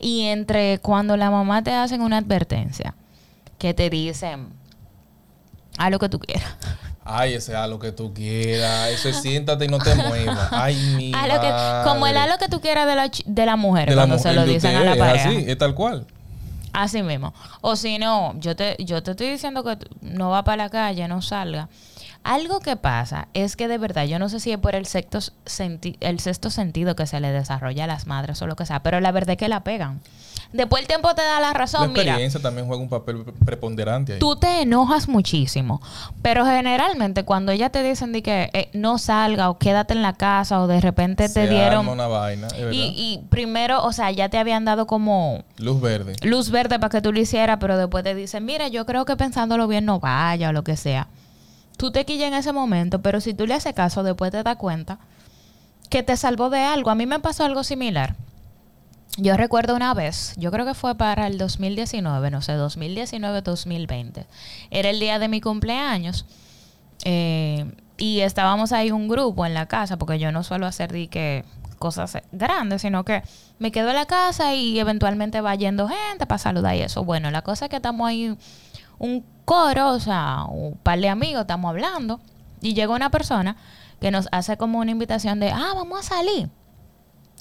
y 0.00 0.24
entre 0.24 0.78
cuando 0.78 1.16
la 1.16 1.30
mamá 1.30 1.62
te 1.62 1.72
hacen 1.72 2.00
una 2.02 2.18
advertencia, 2.18 2.94
que 3.58 3.74
te 3.74 3.90
dicen, 3.90 4.48
a 5.76 5.90
lo 5.90 5.98
que 5.98 6.08
tú 6.08 6.18
quieras. 6.18 6.50
Ay, 7.10 7.34
ese 7.34 7.56
a 7.56 7.66
lo 7.66 7.78
que 7.78 7.90
tú 7.90 8.12
quieras. 8.12 8.90
Eso 8.90 9.08
es 9.08 9.22
siéntate 9.22 9.64
y 9.64 9.68
no 9.68 9.78
te 9.78 9.94
muevas. 9.94 10.48
Ay, 10.52 10.76
mi 10.96 11.12
A 11.14 11.26
lo 11.26 11.40
que, 11.40 11.88
como 11.90 12.06
el 12.06 12.16
a 12.18 12.26
lo 12.26 12.36
que 12.36 12.48
tú 12.48 12.60
quieras 12.60 12.86
de 12.86 12.94
la, 12.96 13.10
de 13.24 13.46
la 13.46 13.56
mujer 13.56 13.88
De 13.88 13.96
la 13.96 14.02
cuando 14.02 14.18
se 14.18 14.28
mujer 14.28 14.34
lo 14.42 14.46
de 14.46 14.52
dicen 14.52 14.76
a 14.76 14.84
la 14.84 14.92
es 14.92 14.98
pareja. 14.98 15.28
Así, 15.30 15.44
es 15.46 15.56
tal 15.58 15.74
cual. 15.74 16.06
Así 16.74 17.02
mismo. 17.02 17.32
O 17.62 17.76
si 17.76 17.98
no, 17.98 18.38
yo 18.40 18.54
te, 18.54 18.76
yo 18.84 19.02
te 19.02 19.12
estoy 19.12 19.30
diciendo 19.30 19.64
que 19.64 19.78
no 20.02 20.28
va 20.30 20.44
para 20.44 20.64
la 20.64 20.68
calle, 20.70 21.08
no 21.08 21.22
salga. 21.22 21.68
Algo 22.24 22.60
que 22.60 22.76
pasa 22.76 23.28
es 23.32 23.56
que 23.56 23.68
de 23.68 23.78
verdad, 23.78 24.04
yo 24.04 24.18
no 24.18 24.28
sé 24.28 24.38
si 24.40 24.52
es 24.52 24.58
por 24.58 24.74
el 24.74 24.84
sexto, 24.86 25.18
senti- 25.46 25.96
el 26.00 26.20
sexto 26.20 26.50
sentido 26.50 26.94
que 26.94 27.06
se 27.06 27.20
le 27.20 27.30
desarrolla 27.32 27.84
a 27.84 27.86
las 27.86 28.06
madres 28.06 28.42
o 28.42 28.46
lo 28.46 28.54
que 28.56 28.66
sea, 28.66 28.82
pero 28.82 29.00
la 29.00 29.12
verdad 29.12 29.30
es 29.32 29.36
que 29.38 29.48
la 29.48 29.64
pegan. 29.64 30.00
Después 30.52 30.80
el 30.82 30.88
tiempo 30.88 31.14
te 31.14 31.22
da 31.22 31.40
la 31.40 31.48
La 31.48 31.52
razón, 31.52 31.90
mira. 31.92 32.02
experiencia 32.04 32.40
también 32.40 32.66
juega 32.66 32.82
un 32.82 32.88
papel 32.88 33.22
preponderante 33.44 34.14
ahí. 34.14 34.18
Tú 34.18 34.36
te 34.36 34.62
enojas 34.62 35.06
muchísimo, 35.08 35.80
pero 36.22 36.44
generalmente 36.46 37.24
cuando 37.24 37.52
ella 37.52 37.70
te 37.70 37.82
dicen 37.82 38.12
de 38.12 38.22
que 38.22 38.50
eh, 38.52 38.70
no 38.72 38.98
salga 38.98 39.50
o 39.50 39.58
quédate 39.58 39.94
en 39.94 40.02
la 40.02 40.14
casa 40.14 40.60
o 40.60 40.66
de 40.66 40.80
repente 40.80 41.28
Se 41.28 41.34
te 41.34 41.48
dieron 41.48 41.80
arma 41.80 41.92
una 41.92 42.06
vaina, 42.08 42.46
es 42.48 42.54
verdad. 42.56 42.72
y, 42.72 42.78
y 42.96 43.24
primero, 43.30 43.82
o 43.84 43.92
sea, 43.92 44.10
ya 44.10 44.28
te 44.30 44.38
habían 44.38 44.64
dado 44.64 44.86
como 44.86 45.44
Luz 45.58 45.80
verde. 45.80 46.16
luz 46.22 46.50
verde 46.50 46.78
para 46.78 46.90
que 46.90 47.02
tú 47.02 47.12
lo 47.12 47.20
hicieras, 47.20 47.58
pero 47.60 47.76
después 47.76 48.02
te 48.04 48.14
dicen, 48.14 48.44
mira, 48.44 48.68
yo 48.68 48.86
creo 48.86 49.04
que 49.04 49.16
pensándolo 49.16 49.66
bien 49.68 49.84
no 49.84 50.00
vaya 50.00 50.48
o 50.48 50.52
lo 50.52 50.64
que 50.64 50.76
sea. 50.76 51.08
Tú 51.78 51.90
te 51.92 52.04
quillas 52.04 52.28
en 52.28 52.34
ese 52.34 52.52
momento, 52.52 53.00
pero 53.00 53.20
si 53.20 53.32
tú 53.32 53.46
le 53.46 53.54
haces 53.54 53.72
caso, 53.72 54.02
después 54.02 54.30
te 54.30 54.42
das 54.42 54.56
cuenta 54.56 54.98
que 55.88 56.02
te 56.02 56.16
salvó 56.16 56.50
de 56.50 56.60
algo. 56.60 56.90
A 56.90 56.94
mí 56.94 57.06
me 57.06 57.20
pasó 57.20 57.44
algo 57.44 57.64
similar. 57.64 58.16
Yo 59.16 59.36
recuerdo 59.36 59.74
una 59.74 59.94
vez, 59.94 60.34
yo 60.36 60.50
creo 60.50 60.66
que 60.66 60.74
fue 60.74 60.96
para 60.96 61.26
el 61.26 61.38
2019, 61.38 62.30
no 62.30 62.42
sé, 62.42 62.58
2019-2020. 62.58 64.26
Era 64.70 64.90
el 64.90 65.00
día 65.00 65.18
de 65.18 65.28
mi 65.28 65.40
cumpleaños. 65.40 66.26
eh, 67.04 67.64
y 67.96 68.20
estábamos 68.20 68.70
ahí 68.72 68.92
un 68.92 69.08
grupo 69.08 69.44
en 69.44 69.54
la 69.54 69.66
casa, 69.66 69.96
porque 69.96 70.20
yo 70.20 70.30
no 70.30 70.44
suelo 70.44 70.66
hacer 70.66 70.92
di 70.92 71.08
que 71.08 71.44
cosas 71.78 72.18
grandes, 72.32 72.82
sino 72.82 73.04
que 73.04 73.22
me 73.58 73.72
quedo 73.72 73.88
en 73.88 73.96
la 73.96 74.06
casa 74.06 74.54
y 74.54 74.78
eventualmente 74.78 75.40
va 75.40 75.54
yendo 75.56 75.88
gente 75.88 76.26
para 76.26 76.38
saludar 76.38 76.76
y 76.76 76.82
eso. 76.82 77.04
Bueno, 77.04 77.30
la 77.30 77.42
cosa 77.42 77.66
es 77.66 77.70
que 77.70 77.76
estamos 77.76 78.08
ahí 78.08 78.36
un 78.98 79.24
coro, 79.48 79.92
o 79.92 80.00
sea, 80.00 80.44
un 80.50 80.76
par 80.76 80.98
de 81.00 81.08
amigos, 81.08 81.40
estamos 81.42 81.70
hablando, 81.70 82.20
y 82.60 82.74
llega 82.74 82.94
una 82.94 83.10
persona 83.10 83.56
que 84.00 84.10
nos 84.10 84.28
hace 84.30 84.56
como 84.58 84.78
una 84.78 84.90
invitación 84.90 85.40
de, 85.40 85.50
ah, 85.50 85.72
vamos 85.74 86.00
a 86.00 86.02
salir 86.02 86.50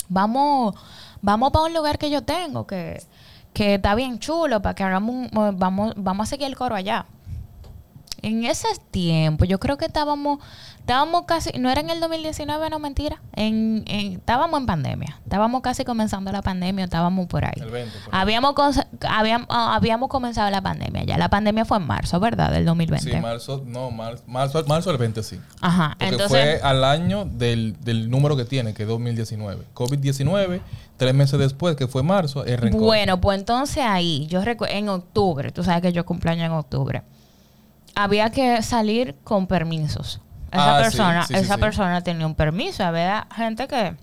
vamos, 0.09 0.75
vamos 1.21 1.51
para 1.51 1.65
un 1.65 1.73
lugar 1.73 1.97
que 1.97 2.09
yo 2.09 2.23
tengo, 2.23 2.65
que, 2.67 3.01
que 3.53 3.75
está 3.75 3.95
bien 3.95 4.19
chulo 4.19 4.61
para 4.61 4.75
que 4.75 4.83
hagamos 4.83 5.15
un, 5.15 5.59
vamos, 5.59 5.93
vamos 5.95 6.27
a 6.27 6.29
seguir 6.29 6.47
el 6.47 6.55
coro 6.55 6.75
allá. 6.75 7.05
En 8.21 8.43
ese 8.45 8.67
tiempo, 8.91 9.45
yo 9.45 9.59
creo 9.59 9.77
que 9.77 9.85
estábamos, 9.85 10.39
estábamos 10.79 11.23
casi, 11.27 11.51
no 11.59 11.69
era 11.69 11.81
en 11.81 11.89
el 11.91 11.99
2019, 11.99 12.69
no 12.69 12.79
mentira, 12.79 13.21
en, 13.33 13.83
en- 13.87 14.13
estábamos 14.13 14.59
en 14.59 14.65
pandemia, 14.65 15.19
estábamos 15.23 15.61
casi 15.61 15.85
comenzando 15.85 16.31
la 16.31 16.41
pandemia, 16.41 16.85
estábamos 16.85 17.27
por 17.27 17.45
ahí. 17.45 17.53
El 17.57 17.69
20, 17.69 17.91
por. 18.05 18.15
Habíamos, 18.15 18.55
habíamos, 19.07 19.47
ah, 19.51 19.75
habíamos 19.75 20.09
comenzado 20.09 20.49
la 20.49 20.61
pandemia 20.61 21.03
ya, 21.03 21.17
la 21.17 21.29
pandemia 21.29 21.63
fue 21.65 21.77
en 21.77 21.85
marzo, 21.85 22.19
¿verdad? 22.19 22.51
Del 22.51 22.65
2020. 22.65 23.11
Sí, 23.11 23.17
marzo, 23.21 23.63
no, 23.67 23.91
mar- 23.91 24.17
marzo, 24.25 24.63
marzo 24.67 24.89
del 24.89 24.97
20, 24.97 25.21
sí. 25.23 25.39
Ajá, 25.61 25.89
Porque 25.99 26.05
entonces... 26.05 26.29
fue 26.59 26.61
al 26.69 26.83
año 26.83 27.25
del, 27.25 27.75
del 27.81 28.09
número 28.09 28.35
que 28.35 28.45
tiene, 28.45 28.73
que 28.73 28.83
es 28.83 28.89
2019. 28.89 29.63
COVID-19, 29.75 30.61
tres 30.97 31.13
meses 31.13 31.39
después, 31.39 31.75
que 31.75 31.87
fue 31.87 32.01
marzo, 32.03 32.45
es 32.45 32.59
rencor. 32.59 32.81
Bueno, 32.81 33.21
pues 33.21 33.37
entonces 33.39 33.83
ahí, 33.85 34.25
yo 34.27 34.43
recuerdo, 34.43 34.75
en 34.75 34.89
octubre, 34.89 35.51
tú 35.51 35.63
sabes 35.63 35.81
que 35.81 35.91
yo 35.93 36.05
cumpleaños 36.05 36.45
en 36.47 36.51
octubre, 36.53 37.03
había 37.97 38.29
que 38.29 38.61
salir 38.61 39.15
con 39.23 39.47
permisos. 39.47 40.21
Esa 40.51 40.77
Ah, 40.77 40.81
persona, 40.81 41.23
sí, 41.25 41.33
sí, 41.33 41.39
esa 41.41 41.55
sí. 41.55 41.59
persona 41.59 42.01
tenía 42.01 42.25
un 42.25 42.35
permiso, 42.35 42.83
había 42.83 43.27
gente 43.35 43.67
que 43.67 43.95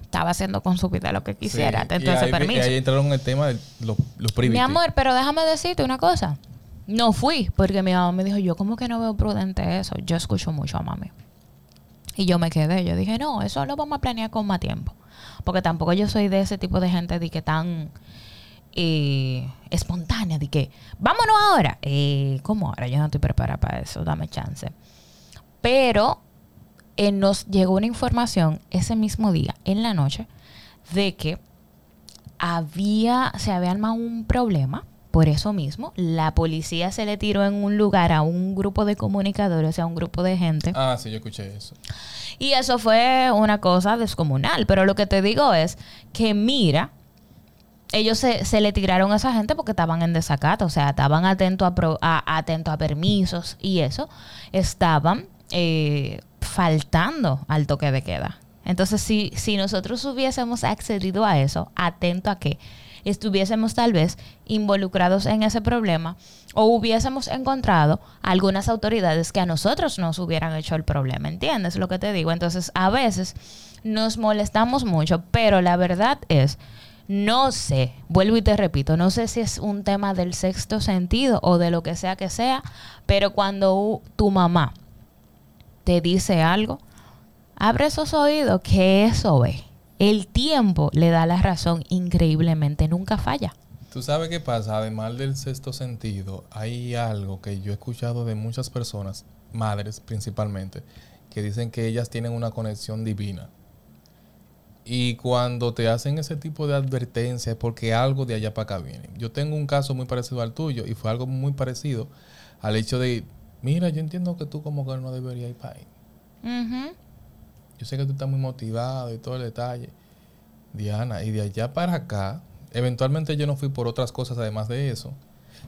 estaba 0.00 0.30
haciendo 0.30 0.62
con 0.62 0.78
su 0.78 0.88
vida 0.88 1.12
lo 1.12 1.22
que 1.22 1.34
quisiera, 1.34 1.86
y 1.90 1.92
a 2.08 2.14
ese 2.14 2.28
permiso. 2.28 2.60
y 2.60 2.62
ahí 2.62 2.76
entraron 2.76 3.06
en 3.06 3.12
el 3.12 3.20
tema 3.20 3.48
de 3.48 3.58
los, 3.80 3.96
los 4.16 4.36
Mi 4.38 4.58
amor, 4.58 4.92
pero 4.94 5.14
déjame 5.14 5.42
decirte 5.42 5.84
una 5.84 5.98
cosa. 5.98 6.38
No 6.86 7.12
fui, 7.12 7.50
porque 7.56 7.82
mi 7.82 7.92
mamá 7.92 8.12
me 8.12 8.22
dijo, 8.24 8.38
yo 8.38 8.54
como 8.54 8.76
que 8.76 8.86
no 8.88 9.00
veo 9.00 9.14
prudente 9.14 9.78
eso. 9.80 9.96
Yo 10.04 10.16
escucho 10.16 10.52
mucho 10.52 10.78
a 10.78 10.82
mami. 10.82 11.10
Y 12.14 12.26
yo 12.26 12.38
me 12.38 12.48
quedé. 12.48 12.84
Yo 12.84 12.94
dije, 12.94 13.18
no, 13.18 13.42
eso 13.42 13.66
lo 13.66 13.74
vamos 13.74 13.96
a 13.98 14.00
planear 14.00 14.30
con 14.30 14.46
más 14.46 14.60
tiempo. 14.60 14.94
Porque 15.42 15.62
tampoco 15.62 15.92
yo 15.92 16.08
soy 16.08 16.28
de 16.28 16.40
ese 16.40 16.58
tipo 16.58 16.78
de 16.78 16.88
gente 16.88 17.18
de 17.18 17.28
que 17.28 17.42
tan 17.42 17.90
eh, 18.76 19.50
espontánea, 19.70 20.38
de 20.38 20.48
que, 20.48 20.70
vámonos 20.98 21.34
ahora. 21.50 21.78
Eh, 21.82 22.38
¿Cómo 22.42 22.68
ahora? 22.68 22.86
Yo 22.88 22.98
no 22.98 23.06
estoy 23.06 23.20
preparada 23.20 23.58
para 23.58 23.80
eso, 23.80 24.04
dame 24.04 24.28
chance. 24.28 24.70
Pero 25.60 26.20
eh, 26.96 27.10
nos 27.10 27.46
llegó 27.46 27.74
una 27.74 27.86
información 27.86 28.60
ese 28.70 28.94
mismo 28.94 29.32
día, 29.32 29.54
en 29.64 29.82
la 29.82 29.94
noche, 29.94 30.28
de 30.92 31.16
que 31.16 31.38
había, 32.38 33.32
se 33.38 33.50
había 33.50 33.70
armado 33.70 33.94
un 33.94 34.24
problema. 34.24 34.84
Por 35.10 35.30
eso 35.30 35.54
mismo, 35.54 35.94
la 35.96 36.34
policía 36.34 36.92
se 36.92 37.06
le 37.06 37.16
tiró 37.16 37.42
en 37.42 37.54
un 37.54 37.78
lugar 37.78 38.12
a 38.12 38.20
un 38.20 38.54
grupo 38.54 38.84
de 38.84 38.96
comunicadores, 38.96 39.70
o 39.70 39.72
sea, 39.72 39.84
a 39.84 39.86
un 39.86 39.94
grupo 39.94 40.22
de 40.22 40.36
gente. 40.36 40.74
Ah, 40.76 40.96
sí, 40.98 41.10
yo 41.10 41.16
escuché 41.16 41.56
eso. 41.56 41.74
Y 42.38 42.52
eso 42.52 42.78
fue 42.78 43.30
una 43.32 43.62
cosa 43.62 43.96
descomunal. 43.96 44.66
Pero 44.66 44.84
lo 44.84 44.94
que 44.94 45.06
te 45.06 45.22
digo 45.22 45.54
es 45.54 45.78
que 46.12 46.34
mira, 46.34 46.90
ellos 47.92 48.18
se, 48.18 48.44
se 48.44 48.60
le 48.60 48.72
tiraron 48.72 49.12
a 49.12 49.16
esa 49.16 49.32
gente 49.32 49.54
porque 49.54 49.72
estaban 49.72 50.02
en 50.02 50.12
desacato, 50.12 50.64
o 50.64 50.70
sea, 50.70 50.90
estaban 50.90 51.24
atentos 51.24 51.72
a, 51.72 51.98
a, 52.00 52.38
atento 52.38 52.70
a 52.70 52.78
permisos 52.78 53.56
y 53.60 53.80
eso, 53.80 54.08
estaban 54.52 55.26
eh, 55.50 56.20
faltando 56.40 57.44
al 57.48 57.66
toque 57.66 57.90
de 57.92 58.02
queda. 58.02 58.38
Entonces, 58.64 59.00
si, 59.00 59.30
si 59.36 59.56
nosotros 59.56 60.04
hubiésemos 60.04 60.64
accedido 60.64 61.24
a 61.24 61.38
eso, 61.38 61.70
atento 61.76 62.30
a 62.30 62.38
que 62.38 62.58
estuviésemos 63.04 63.74
tal 63.74 63.92
vez 63.92 64.18
involucrados 64.46 65.26
en 65.26 65.44
ese 65.44 65.60
problema 65.60 66.16
o 66.54 66.64
hubiésemos 66.64 67.28
encontrado 67.28 68.00
algunas 68.22 68.68
autoridades 68.68 69.30
que 69.30 69.38
a 69.38 69.46
nosotros 69.46 70.00
nos 70.00 70.18
hubieran 70.18 70.56
hecho 70.56 70.74
el 70.74 70.82
problema, 70.82 71.28
¿entiendes 71.28 71.76
lo 71.76 71.86
que 71.86 72.00
te 72.00 72.12
digo? 72.12 72.32
Entonces, 72.32 72.72
a 72.74 72.90
veces 72.90 73.36
nos 73.84 74.18
molestamos 74.18 74.84
mucho, 74.84 75.22
pero 75.30 75.60
la 75.60 75.76
verdad 75.76 76.18
es, 76.28 76.58
no 77.08 77.52
sé, 77.52 77.92
vuelvo 78.08 78.36
y 78.36 78.42
te 78.42 78.56
repito, 78.56 78.96
no 78.96 79.10
sé 79.10 79.28
si 79.28 79.40
es 79.40 79.58
un 79.58 79.84
tema 79.84 80.12
del 80.12 80.34
sexto 80.34 80.80
sentido 80.80 81.38
o 81.42 81.58
de 81.58 81.70
lo 81.70 81.82
que 81.82 81.94
sea 81.94 82.16
que 82.16 82.28
sea, 82.30 82.62
pero 83.06 83.32
cuando 83.32 84.02
tu 84.16 84.30
mamá 84.30 84.74
te 85.84 86.00
dice 86.00 86.42
algo, 86.42 86.80
abre 87.54 87.86
esos 87.86 88.12
oídos 88.12 88.60
que 88.62 89.04
eso 89.04 89.38
ve. 89.38 89.62
El 89.98 90.26
tiempo 90.26 90.90
le 90.92 91.10
da 91.10 91.26
la 91.26 91.40
razón 91.40 91.84
increíblemente, 91.88 92.88
nunca 92.88 93.16
falla. 93.18 93.54
Tú 93.92 94.02
sabes 94.02 94.28
qué 94.28 94.40
pasa, 94.40 94.76
además 94.76 95.16
del 95.16 95.36
sexto 95.36 95.72
sentido, 95.72 96.44
hay 96.50 96.96
algo 96.96 97.40
que 97.40 97.60
yo 97.60 97.70
he 97.70 97.74
escuchado 97.74 98.24
de 98.24 98.34
muchas 98.34 98.68
personas, 98.68 99.24
madres 99.52 100.00
principalmente, 100.00 100.82
que 101.30 101.40
dicen 101.40 101.70
que 101.70 101.86
ellas 101.86 102.10
tienen 102.10 102.32
una 102.32 102.50
conexión 102.50 103.04
divina. 103.04 103.48
Y 104.88 105.16
cuando 105.16 105.74
te 105.74 105.88
hacen 105.88 106.16
ese 106.18 106.36
tipo 106.36 106.68
de 106.68 106.76
advertencia 106.76 107.50
es 107.52 107.58
porque 107.58 107.92
algo 107.92 108.24
de 108.24 108.34
allá 108.34 108.54
para 108.54 108.76
acá 108.76 108.78
viene. 108.78 109.10
Yo 109.18 109.32
tengo 109.32 109.56
un 109.56 109.66
caso 109.66 109.94
muy 109.94 110.06
parecido 110.06 110.40
al 110.42 110.52
tuyo 110.52 110.86
y 110.86 110.94
fue 110.94 111.10
algo 111.10 111.26
muy 111.26 111.52
parecido 111.52 112.06
al 112.60 112.76
hecho 112.76 113.00
de, 113.00 113.24
mira, 113.62 113.88
yo 113.88 113.98
entiendo 113.98 114.36
que 114.36 114.46
tú 114.46 114.62
como 114.62 114.86
que 114.86 114.96
no 114.98 115.10
deberías 115.10 115.50
ir 115.50 115.56
para 115.56 115.74
ahí. 115.74 115.86
Ujú. 116.44 116.94
Yo 117.78 117.84
sé 117.84 117.96
que 117.96 118.06
tú 118.06 118.12
estás 118.12 118.28
muy 118.28 118.38
motivado 118.38 119.12
y 119.12 119.18
todo 119.18 119.34
el 119.34 119.42
detalle. 119.42 119.90
Diana, 120.72 121.24
y 121.24 121.32
de 121.32 121.42
allá 121.42 121.72
para 121.72 121.94
acá, 121.94 122.42
eventualmente 122.70 123.36
yo 123.36 123.48
no 123.48 123.56
fui 123.56 123.68
por 123.68 123.88
otras 123.88 124.12
cosas 124.12 124.38
además 124.38 124.68
de 124.68 124.90
eso. 124.90 125.12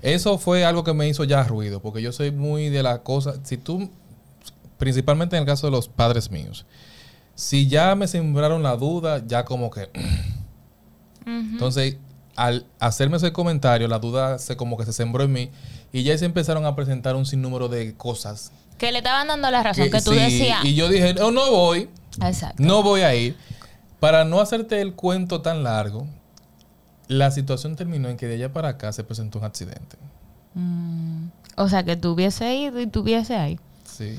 Eso 0.01 0.39
fue 0.39 0.65
algo 0.65 0.85
que 0.85 0.95
me 0.95 1.09
hizo 1.09 1.25
ya 1.25 1.43
ruido, 1.43 1.81
porque 1.81 2.03
yo 2.03 2.13
soy 2.13 2.31
muy 2.31 2.69
de 2.69 2.85
la 2.85 3.03
cosa, 3.03 3.35
si 3.43 3.57
tú, 3.57 3.91
principalmente 4.77 5.37
en 5.37 5.43
el 5.43 5.47
caso 5.47 5.67
de 5.67 5.73
los 5.73 5.89
padres 5.89 6.31
míos, 6.31 6.67
si 7.39 7.69
ya 7.69 7.95
me 7.95 8.09
sembraron 8.09 8.65
la 8.65 8.77
duda, 8.77 9.23
ya 9.25 9.45
como 9.45 9.71
que... 9.71 9.89
Entonces, 11.25 11.97
al 12.35 12.67
hacerme 12.81 13.19
ese 13.19 13.33
comentario, 13.33 13.87
la 13.87 14.01
duda 14.01 14.41
se 14.41 14.57
como 14.57 14.77
que 14.77 14.85
se 14.85 14.93
sembró 14.93 15.23
en 15.23 15.33
mí 15.33 15.51
y 15.93 16.03
ya 16.03 16.19
se 16.19 16.25
empezaron 16.25 16.67
a 16.67 16.75
presentar 16.75 17.15
un 17.15 17.27
sinnúmero 17.27 17.69
de 17.69 17.95
cosas. 17.95 18.51
Que 18.77 18.91
le 18.91 18.99
estaban 18.99 19.29
dando 19.29 19.53
la 19.53 19.63
razón, 19.63 19.89
que, 19.89 20.03
tú 20.03 20.11
sí, 20.11 20.17
decías. 20.17 20.65
Y 20.65 20.75
yo 20.75 20.89
dije, 20.89 21.15
no, 21.15 21.31
no 21.31 21.49
voy. 21.53 21.89
Exacto. 22.21 22.61
No 22.61 22.83
voy 22.83 23.03
a 23.03 23.15
ir. 23.15 23.37
Para 24.01 24.25
no 24.25 24.41
hacerte 24.41 24.81
el 24.81 24.95
cuento 24.95 25.41
tan 25.41 25.63
largo, 25.63 26.09
la 27.07 27.31
situación 27.31 27.77
terminó 27.77 28.09
en 28.09 28.17
que 28.17 28.27
de 28.27 28.35
allá 28.35 28.53
para 28.53 28.71
acá 28.71 28.93
se 28.93 29.05
presentó 29.05 29.39
un 29.39 29.45
accidente. 29.45 29.97
Mm, 30.55 31.29
o 31.57 31.69
sea, 31.69 31.85
que 31.85 31.95
tú 31.95 32.15
hubiese 32.15 32.53
ido 32.57 32.81
y 32.81 32.89
tuviese 32.89 33.37
ahí. 33.37 33.61
Sí. 33.85 34.19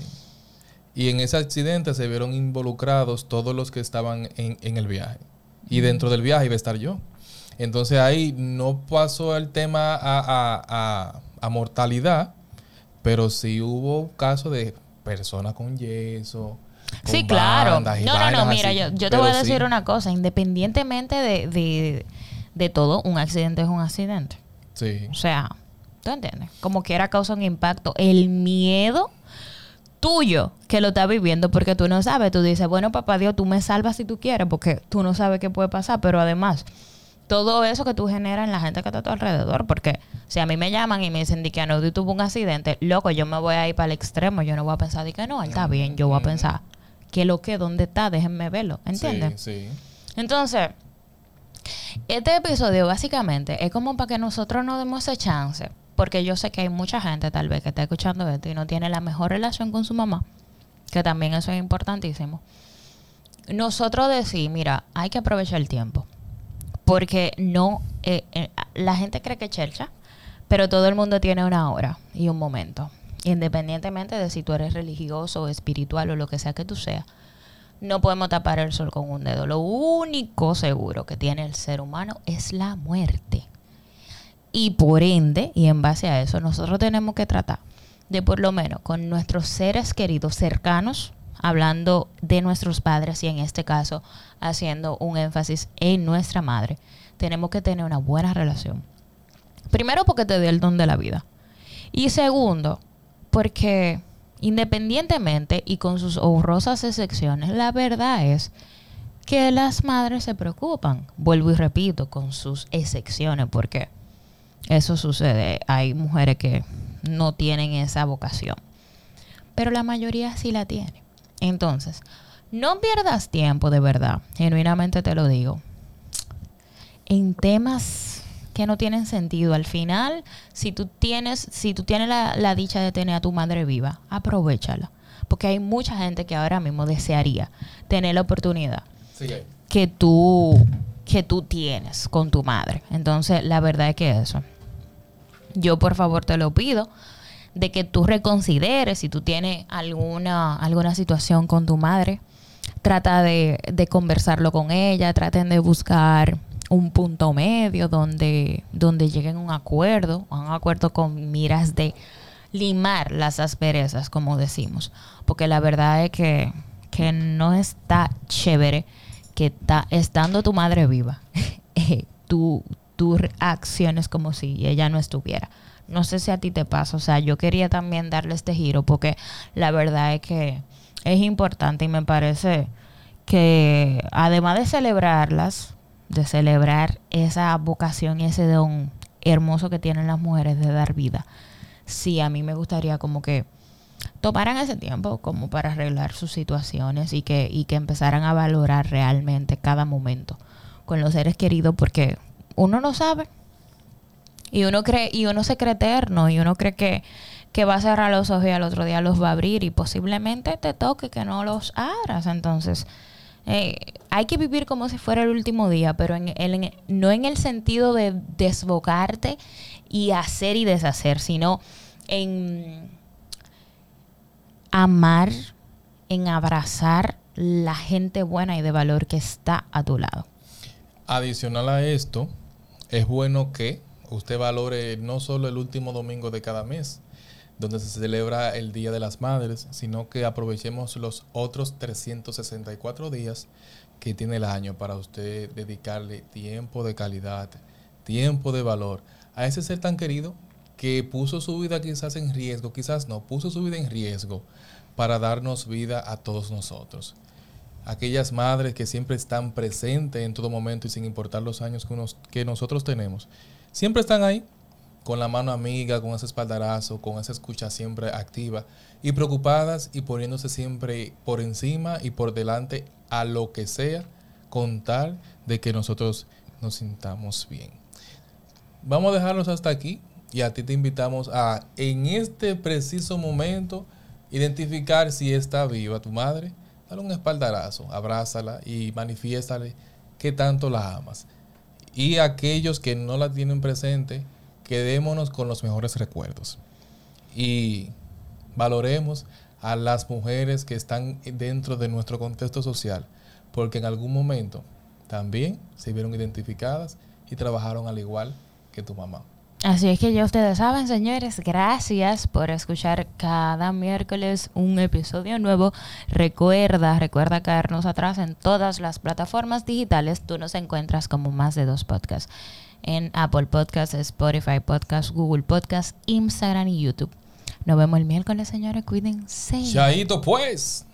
Y 1.00 1.08
en 1.10 1.22
ese 1.22 1.38
accidente 1.38 1.94
se 1.94 2.08
vieron 2.10 2.34
involucrados 2.34 3.30
todos 3.30 3.56
los 3.56 3.72
que 3.72 3.80
estaban 3.80 4.28
en, 4.36 4.58
en 4.62 4.76
el 4.76 4.86
viaje. 4.86 5.18
Y 5.70 5.80
dentro 5.80 6.10
del 6.10 6.22
viaje 6.22 6.46
iba 6.46 6.54
a 6.54 6.58
estar 6.58 6.76
yo. 6.76 6.98
Entonces 7.58 8.00
ahí 8.00 8.34
no 8.38 8.82
pasó 8.82 9.38
el 9.38 9.50
tema 9.50 9.96
a, 9.96 10.20
a- 10.20 10.62
a- 10.68 11.22
a 11.40 11.50
mortalidad, 11.50 12.34
pero 13.02 13.30
sí 13.30 13.62
hubo 13.62 14.12
casos 14.18 14.52
de 14.52 14.74
personas 15.06 15.54
con 15.54 15.78
yeso. 15.78 16.58
Sí, 17.06 17.26
claro. 17.26 17.80
No, 17.80 17.96
no, 17.96 18.32
no, 18.32 18.46
mira, 18.48 18.70
así. 18.70 18.80
yo, 18.80 18.90
yo 18.90 19.10
te 19.10 19.12
Pero 19.12 19.22
voy 19.22 19.32
a 19.32 19.36
sí. 19.36 19.48
decir 19.48 19.64
una 19.64 19.86
cosa. 19.86 20.12
Independientemente 20.12 21.16
de, 21.16 21.48
de, 21.48 22.06
de 22.56 22.70
todo, 22.70 23.02
un 23.04 23.18
accidente 23.18 23.62
es 23.62 23.70
un 23.70 23.80
accidente. 23.80 24.38
Sí. 24.74 25.08
O 25.10 25.14
sea, 25.14 25.50
¿tú 26.04 26.12
entiendes? 26.12 26.50
Como 26.60 26.84
quiera 26.84 27.08
causa 27.10 27.34
un 27.36 27.44
impacto. 27.44 27.94
El 27.96 28.28
miedo 28.28 29.12
tuyo 30.00 30.52
que 30.68 30.82
lo 30.82 30.90
estás 30.90 31.08
viviendo 31.08 31.52
porque 31.52 31.76
tú 31.76 31.88
no 31.88 32.02
sabes. 32.04 32.32
Tú 32.32 32.42
dices, 32.42 32.68
bueno, 32.68 32.92
papá 32.92 33.18
Dios, 33.18 33.36
tú 33.36 33.46
me 33.46 33.62
salvas 33.62 33.98
si 33.98 34.06
tú 34.06 34.20
quieres 34.20 34.48
porque 34.48 34.82
tú 34.90 35.04
no 35.04 35.14
sabes 35.14 35.40
qué 35.40 35.50
puede 35.50 35.70
pasar. 35.70 36.02
Pero 36.02 36.20
además, 36.20 36.66
todo 37.28 37.64
eso 37.64 37.86
que 37.86 37.94
tú 37.94 38.08
generas 38.08 38.46
en 38.46 38.52
la 38.52 38.60
gente 38.60 38.82
que 38.82 38.90
está 38.90 39.00
a 39.00 39.04
tu 39.04 39.10
alrededor. 39.10 39.68
Porque 39.68 40.00
si 40.28 40.40
a 40.40 40.46
mí 40.46 40.58
me 40.58 40.72
llaman 40.72 41.04
y 41.04 41.10
me 41.10 41.20
dicen 41.20 41.44
que 41.44 41.62
Anody 41.62 41.92
tuvo 41.92 42.12
un 42.12 42.22
accidente, 42.22 42.78
loco, 42.82 43.12
yo 43.12 43.26
me 43.26 43.40
voy 43.40 43.56
a 43.56 43.68
ir 43.68 43.76
para 43.76 43.86
el 43.86 43.92
extremo. 43.92 44.42
Yo 44.42 44.56
no 44.56 44.64
voy 44.64 44.74
a 44.74 44.78
pensar 44.78 45.06
de 45.06 45.14
que 45.14 45.28
no, 45.28 45.44
él 45.44 45.50
está 45.50 45.68
bien. 45.68 45.96
Yo 45.96 46.08
voy 46.08 46.18
a 46.18 46.24
pensar, 46.24 46.62
¿qué 47.12 47.26
lo 47.26 47.42
que? 47.42 47.58
¿Dónde 47.58 47.86
está? 47.86 48.10
Déjenme 48.10 48.50
verlo. 48.50 48.80
¿Entiendes? 48.86 49.42
Sí, 49.42 49.68
sí. 49.68 50.14
Entonces, 50.16 50.70
este 52.08 52.36
episodio 52.36 52.88
básicamente 52.88 53.64
es 53.64 53.72
como 53.72 53.96
para 53.96 54.08
que 54.08 54.18
nosotros 54.18 54.66
nos 54.66 54.80
demos 54.80 55.08
ese 55.08 55.18
chance, 55.18 55.70
porque 56.00 56.24
yo 56.24 56.38
sé 56.38 56.50
que 56.50 56.62
hay 56.62 56.70
mucha 56.70 57.02
gente 57.02 57.30
tal 57.30 57.50
vez 57.50 57.62
que 57.62 57.68
está 57.68 57.82
escuchando 57.82 58.26
esto 58.30 58.48
y 58.48 58.54
no 58.54 58.66
tiene 58.66 58.88
la 58.88 59.02
mejor 59.02 59.32
relación 59.32 59.70
con 59.74 59.84
su 59.84 59.94
mamá, 59.94 60.24
que 60.94 61.04
también 61.04 61.34
eso 61.34 61.52
es 61.52 61.60
importantísimo. 61.60 62.40
Nosotros 63.50 64.08
decir, 64.08 64.50
mira, 64.50 64.86
hay 64.94 65.10
que 65.10 65.18
aprovechar 65.18 65.60
el 65.60 65.68
tiempo, 65.68 66.08
porque 66.86 67.34
no, 67.38 67.82
eh, 68.04 68.24
eh, 68.32 68.50
la 68.76 68.96
gente 68.96 69.22
cree 69.22 69.36
que 69.36 69.44
es 69.44 69.52
chelcha, 69.52 69.90
pero 70.48 70.70
todo 70.70 70.88
el 70.88 70.96
mundo 70.96 71.20
tiene 71.20 71.44
una 71.44 71.70
hora 71.70 71.98
y 72.14 72.30
un 72.30 72.40
momento, 72.40 72.90
independientemente 73.26 74.16
de 74.16 74.30
si 74.30 74.42
tú 74.42 74.54
eres 74.54 74.74
religioso 74.74 75.42
o 75.42 75.48
espiritual 75.50 76.12
o 76.12 76.16
lo 76.16 76.28
que 76.28 76.40
sea 76.40 76.54
que 76.54 76.64
tú 76.64 76.78
seas 76.78 77.04
no 77.82 78.00
podemos 78.00 78.30
tapar 78.30 78.60
el 78.60 78.74
sol 78.74 78.92
con 78.92 79.10
un 79.10 79.24
dedo. 79.24 79.48
Lo 79.48 79.60
único 79.60 80.54
seguro 80.54 81.06
que 81.06 81.16
tiene 81.16 81.46
el 81.46 81.56
ser 81.56 81.80
humano 81.80 82.20
es 82.26 82.52
la 82.52 82.76
muerte. 82.76 83.48
Y 84.52 84.72
por 84.72 85.04
ende, 85.04 85.52
y 85.54 85.68
en 85.68 85.82
base 85.82 86.08
a 86.08 86.22
eso, 86.22 86.40
nosotros 86.40 86.80
tenemos 86.80 87.16
que 87.16 87.26
tratar 87.26 87.60
de 88.10 88.22
por 88.22 88.40
lo 88.40 88.52
menos 88.52 88.82
con 88.82 89.10
nuestros 89.10 89.48
seres 89.48 89.94
queridos 89.94 90.36
cercanos, 90.36 91.14
hablando 91.42 92.10
de 92.22 92.42
nuestros 92.42 92.82
padres 92.82 93.24
y 93.24 93.28
en 93.28 93.40
este 93.40 93.64
caso 93.64 94.04
haciendo 94.42 94.98
un 94.98 95.18
énfasis 95.18 95.70
en 95.78 96.04
nuestra 96.06 96.42
madre, 96.42 96.78
tenemos 97.18 97.50
que 97.50 97.62
tener 97.62 97.86
una 97.86 97.98
buena 97.98 98.34
relación. 98.34 98.84
Primero 99.72 100.04
porque 100.06 100.26
te 100.26 100.40
dé 100.40 100.50
el 100.50 100.60
don 100.60 100.78
de 100.78 100.88
la 100.88 100.98
vida. 100.98 101.26
Y 101.92 102.10
segundo, 102.10 102.80
porque 103.30 104.02
independientemente 104.42 105.64
y 105.66 105.78
con 105.78 106.00
sus 106.00 106.18
horrorosas 106.18 106.84
excepciones, 106.84 107.50
la 107.50 107.72
verdad 107.72 108.26
es 108.26 108.52
que 109.26 109.52
las 109.52 109.84
madres 109.84 110.24
se 110.24 110.34
preocupan, 110.34 111.08
vuelvo 111.18 111.52
y 111.52 111.56
repito, 111.56 112.10
con 112.10 112.32
sus 112.34 112.68
excepciones, 112.72 113.48
porque 113.50 113.90
eso 114.70 114.96
sucede. 114.96 115.60
Hay 115.68 115.94
mujeres 115.94 116.38
que 116.38 116.64
no 117.02 117.34
tienen 117.34 117.74
esa 117.74 118.06
vocación, 118.06 118.56
pero 119.56 119.72
la 119.72 119.84
mayoría 119.84 120.38
sí 120.38 120.52
la 120.52 120.66
tiene. 120.66 121.04
Entonces, 121.42 122.02
no 122.52 122.80
pierdas 122.80 123.30
tiempo 123.30 123.70
de 123.70 123.80
verdad, 123.80 124.22
genuinamente 124.36 125.02
te 125.02 125.16
lo 125.16 125.28
digo, 125.28 125.62
en 127.06 127.34
temas 127.34 128.24
que 128.54 128.68
no 128.68 128.78
tienen 128.78 129.06
sentido. 129.06 129.54
Al 129.54 129.66
final, 129.66 130.24
si 130.54 130.72
tú 130.72 130.88
tienes, 131.00 131.48
si 131.52 131.74
tú 131.74 131.84
tienes 131.84 132.10
la, 132.10 132.56
dicha 132.56 132.82
de 132.82 132.92
tener 132.92 133.16
a 133.16 133.22
tu 133.22 133.32
madre 133.32 133.66
viva, 133.66 134.02
aprovechala. 134.10 134.92
Porque 135.28 135.48
hay 135.48 135.60
mucha 135.60 135.96
gente 135.96 136.26
que 136.26 136.36
ahora 136.36 136.60
mismo 136.60 136.86
desearía 136.86 137.52
tener 137.88 138.16
la 138.16 138.22
oportunidad 138.22 138.84
que 139.70 139.88
tú 139.88 140.66
que 141.06 141.24
tú 141.24 141.42
tienes 141.42 142.08
con 142.08 142.32
tu 142.32 142.44
madre. 142.44 142.84
Entonces, 142.92 143.44
la 143.44 143.60
verdad 143.60 143.90
es 143.90 143.96
que 143.96 144.12
eso. 144.12 144.44
Yo 145.56 145.80
por 145.80 145.96
favor 145.96 146.26
te 146.26 146.38
lo 146.38 146.52
pido 146.52 146.90
de 147.56 147.72
que 147.72 147.84
tú 147.84 148.04
reconsideres 148.04 149.00
si 149.00 149.10
tú 149.10 149.22
tienes 149.22 149.66
alguna 149.70 150.56
alguna 150.56 150.94
situación 150.96 151.48
con 151.48 151.66
tu 151.66 151.78
madre, 151.78 152.22
trata 152.82 153.24
de, 153.24 153.58
de 153.72 153.88
conversarlo 153.88 154.52
con 154.52 154.72
ella, 154.72 155.14
traten 155.14 155.50
de 155.50 155.60
buscar 155.60 156.38
un 156.70 156.92
punto 156.92 157.34
medio 157.34 157.88
donde, 157.88 158.64
donde 158.72 159.10
lleguen 159.10 159.38
a 159.38 159.40
un 159.40 159.52
acuerdo, 159.52 160.28
un 160.30 160.52
acuerdo 160.52 160.94
con 160.94 161.32
miras 161.32 161.76
de 161.76 161.96
limar 162.52 163.12
las 163.12 163.40
asperezas, 163.40 164.10
como 164.10 164.38
decimos. 164.38 164.92
Porque 165.26 165.48
la 165.48 165.60
verdad 165.60 166.06
es 166.06 166.12
que, 166.12 166.54
que 166.92 167.12
no 167.12 167.54
está 167.54 168.12
chévere 168.28 168.86
que 169.36 169.48
está, 169.48 169.88
estando 169.90 170.44
tu 170.44 170.54
madre 170.54 170.86
viva, 170.86 171.22
eh, 171.76 172.04
tú, 172.28 172.64
tú 173.00 173.18
acciones 173.40 174.10
como 174.10 174.34
si 174.34 174.68
ella 174.68 174.90
no 174.90 175.00
estuviera. 175.00 175.50
No 175.88 176.04
sé 176.04 176.20
si 176.20 176.32
a 176.32 176.38
ti 176.38 176.52
te 176.52 176.66
pasa, 176.66 176.98
o 176.98 177.00
sea, 177.00 177.20
yo 177.20 177.38
quería 177.38 177.70
también 177.70 178.10
darle 178.10 178.36
este 178.36 178.54
giro 178.54 178.84
porque 178.84 179.16
la 179.56 179.72
verdad 179.72 180.14
es 180.14 180.20
que 180.20 180.62
es 181.06 181.20
importante 181.22 181.86
y 181.86 181.88
me 181.88 182.04
parece 182.04 182.68
que 183.26 184.04
además 184.12 184.60
de 184.60 184.66
celebrarlas, 184.66 185.76
de 186.10 186.26
celebrar 186.26 187.00
esa 187.10 187.56
vocación 187.58 188.20
y 188.20 188.26
ese 188.26 188.46
don 188.46 188.92
hermoso 189.22 189.70
que 189.70 189.80
tienen 189.80 190.08
las 190.08 190.20
mujeres 190.20 190.60
de 190.60 190.70
dar 190.70 190.94
vida. 190.94 191.26
Sí, 191.86 192.20
a 192.20 192.30
mí 192.30 192.44
me 192.44 192.54
gustaría 192.54 192.98
como 192.98 193.22
que 193.22 193.46
tomaran 194.20 194.58
ese 194.58 194.76
tiempo 194.76 195.20
como 195.20 195.50
para 195.50 195.72
arreglar 195.72 196.12
sus 196.12 196.34
situaciones 196.34 197.14
y 197.14 197.22
que, 197.22 197.48
y 197.50 197.64
que 197.64 197.76
empezaran 197.76 198.24
a 198.24 198.34
valorar 198.34 198.90
realmente 198.90 199.56
cada 199.56 199.86
momento 199.86 200.38
con 200.86 201.00
los 201.00 201.14
seres 201.14 201.38
queridos 201.38 201.76
porque 201.78 202.18
uno 202.60 202.82
no 202.82 202.94
sabe 202.94 203.30
y 204.52 204.66
uno 204.66 204.84
cree 204.84 205.10
y 205.14 205.26
uno 205.28 205.44
se 205.44 205.56
cree 205.56 205.74
eterno 205.74 206.30
y 206.30 206.40
uno 206.40 206.56
cree 206.56 206.74
que, 206.74 207.04
que 207.54 207.66
va 207.66 207.76
a 207.76 207.82
cerrar 207.82 208.12
los 208.12 208.30
ojos 208.30 208.46
y 208.46 208.50
al 208.50 208.64
otro 208.64 208.84
día 208.84 209.00
los 209.00 209.22
va 209.22 209.30
a 209.30 209.32
abrir 209.32 209.64
y 209.64 209.70
posiblemente 209.70 210.58
te 210.58 210.74
toque 210.74 211.10
que 211.10 211.24
no 211.24 211.46
los 211.46 211.72
abras 211.76 212.26
entonces 212.26 212.86
eh, 213.46 213.78
hay 214.10 214.26
que 214.26 214.38
vivir 214.38 214.66
como 214.66 214.90
si 214.90 214.98
fuera 214.98 215.24
el 215.24 215.30
último 215.30 215.70
día, 215.70 215.94
pero 215.94 216.16
en, 216.16 216.72
no 216.88 217.12
en 217.12 217.26
el 217.26 217.38
sentido 217.38 217.94
de 217.94 218.14
desbocarte 218.38 219.38
y 219.88 220.12
hacer 220.12 220.56
y 220.56 220.66
deshacer, 220.66 221.20
sino 221.20 221.62
en 222.08 222.92
amar, 224.70 225.32
en 226.10 226.28
abrazar 226.28 227.18
la 227.36 227.74
gente 227.74 228.22
buena 228.22 228.58
y 228.58 228.62
de 228.62 228.72
valor 228.72 229.08
que 229.08 229.18
está 229.18 229.66
a 229.72 229.84
tu 229.84 229.98
lado. 229.98 230.28
Adicional 231.08 231.70
a 231.70 231.82
esto, 231.82 232.30
es 232.90 233.08
bueno 233.08 233.52
que 233.52 233.82
usted 234.10 234.38
valore 234.38 234.98
no 234.98 235.20
solo 235.20 235.48
el 235.48 235.58
último 235.58 235.94
domingo 235.94 236.32
de 236.32 236.42
cada 236.42 236.64
mes, 236.64 237.02
donde 237.60 237.80
se 237.80 237.88
celebra 237.88 238.56
el 238.56 238.72
Día 238.72 238.92
de 238.92 239.00
las 239.00 239.22
Madres, 239.22 239.68
sino 239.72 240.10
que 240.10 240.26
aprovechemos 240.26 240.96
los 240.96 241.26
otros 241.34 241.78
364 241.78 243.10
días 243.10 243.48
que 244.00 244.14
tiene 244.14 244.38
el 244.38 244.46
año 244.46 244.78
para 244.78 244.96
usted 244.96 245.52
dedicarle 245.52 246.22
tiempo 246.22 246.84
de 246.84 246.96
calidad, 246.96 247.50
tiempo 248.06 248.52
de 248.52 248.64
valor 248.64 249.04
a 249.36 249.46
ese 249.46 249.62
ser 249.62 249.80
tan 249.80 249.98
querido 249.98 250.34
que 250.78 251.04
puso 251.04 251.42
su 251.42 251.60
vida 251.60 251.82
quizás 251.82 252.16
en 252.16 252.34
riesgo, 252.34 252.72
quizás 252.72 253.08
no, 253.08 253.22
puso 253.28 253.52
su 253.52 253.62
vida 253.64 253.78
en 253.78 253.90
riesgo 253.90 254.42
para 254.96 255.20
darnos 255.20 255.68
vida 255.68 256.02
a 256.10 256.18
todos 256.18 256.50
nosotros. 256.52 257.16
Aquellas 257.90 258.32
madres 258.32 258.76
que 258.76 258.86
siempre 258.86 259.16
están 259.16 259.52
presentes 259.52 260.22
en 260.22 260.36
todo 260.36 260.50
momento 260.50 260.86
y 260.86 260.92
sin 260.92 261.06
importar 261.06 261.42
los 261.42 261.64
años 261.64 261.88
que, 261.88 261.96
que 262.30 262.46
nosotros 262.46 262.84
tenemos, 262.84 263.28
siempre 263.72 264.02
están 264.02 264.22
ahí 264.22 264.46
con 265.04 265.18
la 265.18 265.28
mano 265.28 265.52
amiga, 265.52 266.00
con 266.00 266.12
ese 266.12 266.28
espaldarazo, 266.28 267.02
con 267.02 267.18
esa 267.18 267.32
escucha 267.32 267.72
siempre 267.72 268.10
activa 268.10 268.66
y 269.02 269.12
preocupadas 269.14 269.90
y 269.92 270.02
poniéndose 270.02 270.50
siempre 270.50 271.14
por 271.26 271.42
encima 271.42 271.98
y 272.00 272.12
por 272.12 272.36
delante 272.36 272.86
a 273.10 273.26
lo 273.26 273.52
que 273.52 273.66
sea 273.66 274.04
con 274.50 274.84
tal 274.84 275.20
de 275.48 275.60
que 275.60 275.74
nosotros 275.74 276.28
nos 276.62 276.76
sintamos 276.76 277.48
bien. 277.50 277.72
Vamos 278.84 279.12
a 279.12 279.16
dejarlos 279.16 279.48
hasta 279.48 279.72
aquí 279.72 280.00
y 280.32 280.42
a 280.42 280.54
ti 280.54 280.62
te 280.62 280.74
invitamos 280.74 281.28
a 281.34 281.66
en 281.76 282.06
este 282.06 282.56
preciso 282.56 283.18
momento 283.18 283.88
identificar 284.30 285.12
si 285.12 285.34
está 285.34 285.66
viva 285.66 286.00
tu 286.00 286.12
madre, 286.12 286.54
dale 286.90 287.02
un 287.02 287.12
espaldarazo, 287.12 287.92
abrázala 287.92 288.62
y 288.66 288.92
manifiéstale 288.94 289.76
que 290.18 290.32
tanto 290.32 290.70
la 290.70 290.96
amas. 290.96 291.26
Y 291.94 292.18
aquellos 292.18 292.80
que 292.80 292.96
no 292.96 293.18
la 293.18 293.32
tienen 293.32 293.62
presente, 293.62 294.24
quedémonos 294.64 295.30
con 295.30 295.48
los 295.48 295.64
mejores 295.64 295.96
recuerdos 295.96 296.60
y 297.36 297.90
valoremos 298.56 299.26
a 299.62 299.76
las 299.76 300.10
mujeres 300.10 300.66
que 300.66 300.76
están 300.76 301.20
dentro 301.24 301.78
de 301.78 301.88
nuestro 301.88 302.20
contexto 302.20 302.62
social, 302.62 303.06
porque 303.52 303.78
en 303.78 303.86
algún 303.86 304.14
momento 304.14 304.64
también 305.08 305.60
se 305.76 305.94
vieron 305.94 306.14
identificadas 306.14 306.98
y 307.30 307.36
trabajaron 307.36 307.88
al 307.88 308.00
igual 308.00 308.36
que 308.72 308.84
tu 308.84 308.94
mamá. 308.94 309.24
Así 309.64 309.90
es 309.90 310.00
que 310.00 310.14
ya 310.14 310.24
ustedes 310.24 310.58
saben, 310.60 310.88
señores, 310.88 311.42
gracias 311.42 312.28
por 312.28 312.50
escuchar 312.50 313.08
cada 313.18 313.74
miércoles 313.74 314.50
un 314.54 314.80
episodio 314.80 315.38
nuevo. 315.38 315.74
Recuerda, 316.08 316.98
recuerda 316.98 317.44
caernos 317.44 317.86
atrás 317.86 318.20
en 318.20 318.36
todas 318.36 318.80
las 318.80 319.00
plataformas 319.00 319.66
digitales. 319.66 320.22
Tú 320.22 320.38
nos 320.38 320.56
encuentras 320.56 321.10
como 321.10 321.32
más 321.32 321.56
de 321.56 321.66
dos 321.66 321.84
podcasts 321.84 322.32
en 322.84 323.12
Apple 323.14 323.48
Podcasts, 323.48 323.96
Spotify 323.96 324.62
Podcasts, 324.66 325.12
Google 325.12 325.44
Podcasts, 325.44 325.94
Instagram 326.06 326.70
y 326.70 326.80
YouTube. 326.80 327.12
Nos 327.66 327.78
vemos 327.78 328.00
el 328.00 328.06
miércoles, 328.06 328.48
señores. 328.48 328.86
Cuídense. 328.86 329.62
Chaito, 329.74 330.22
pues. 330.22 330.86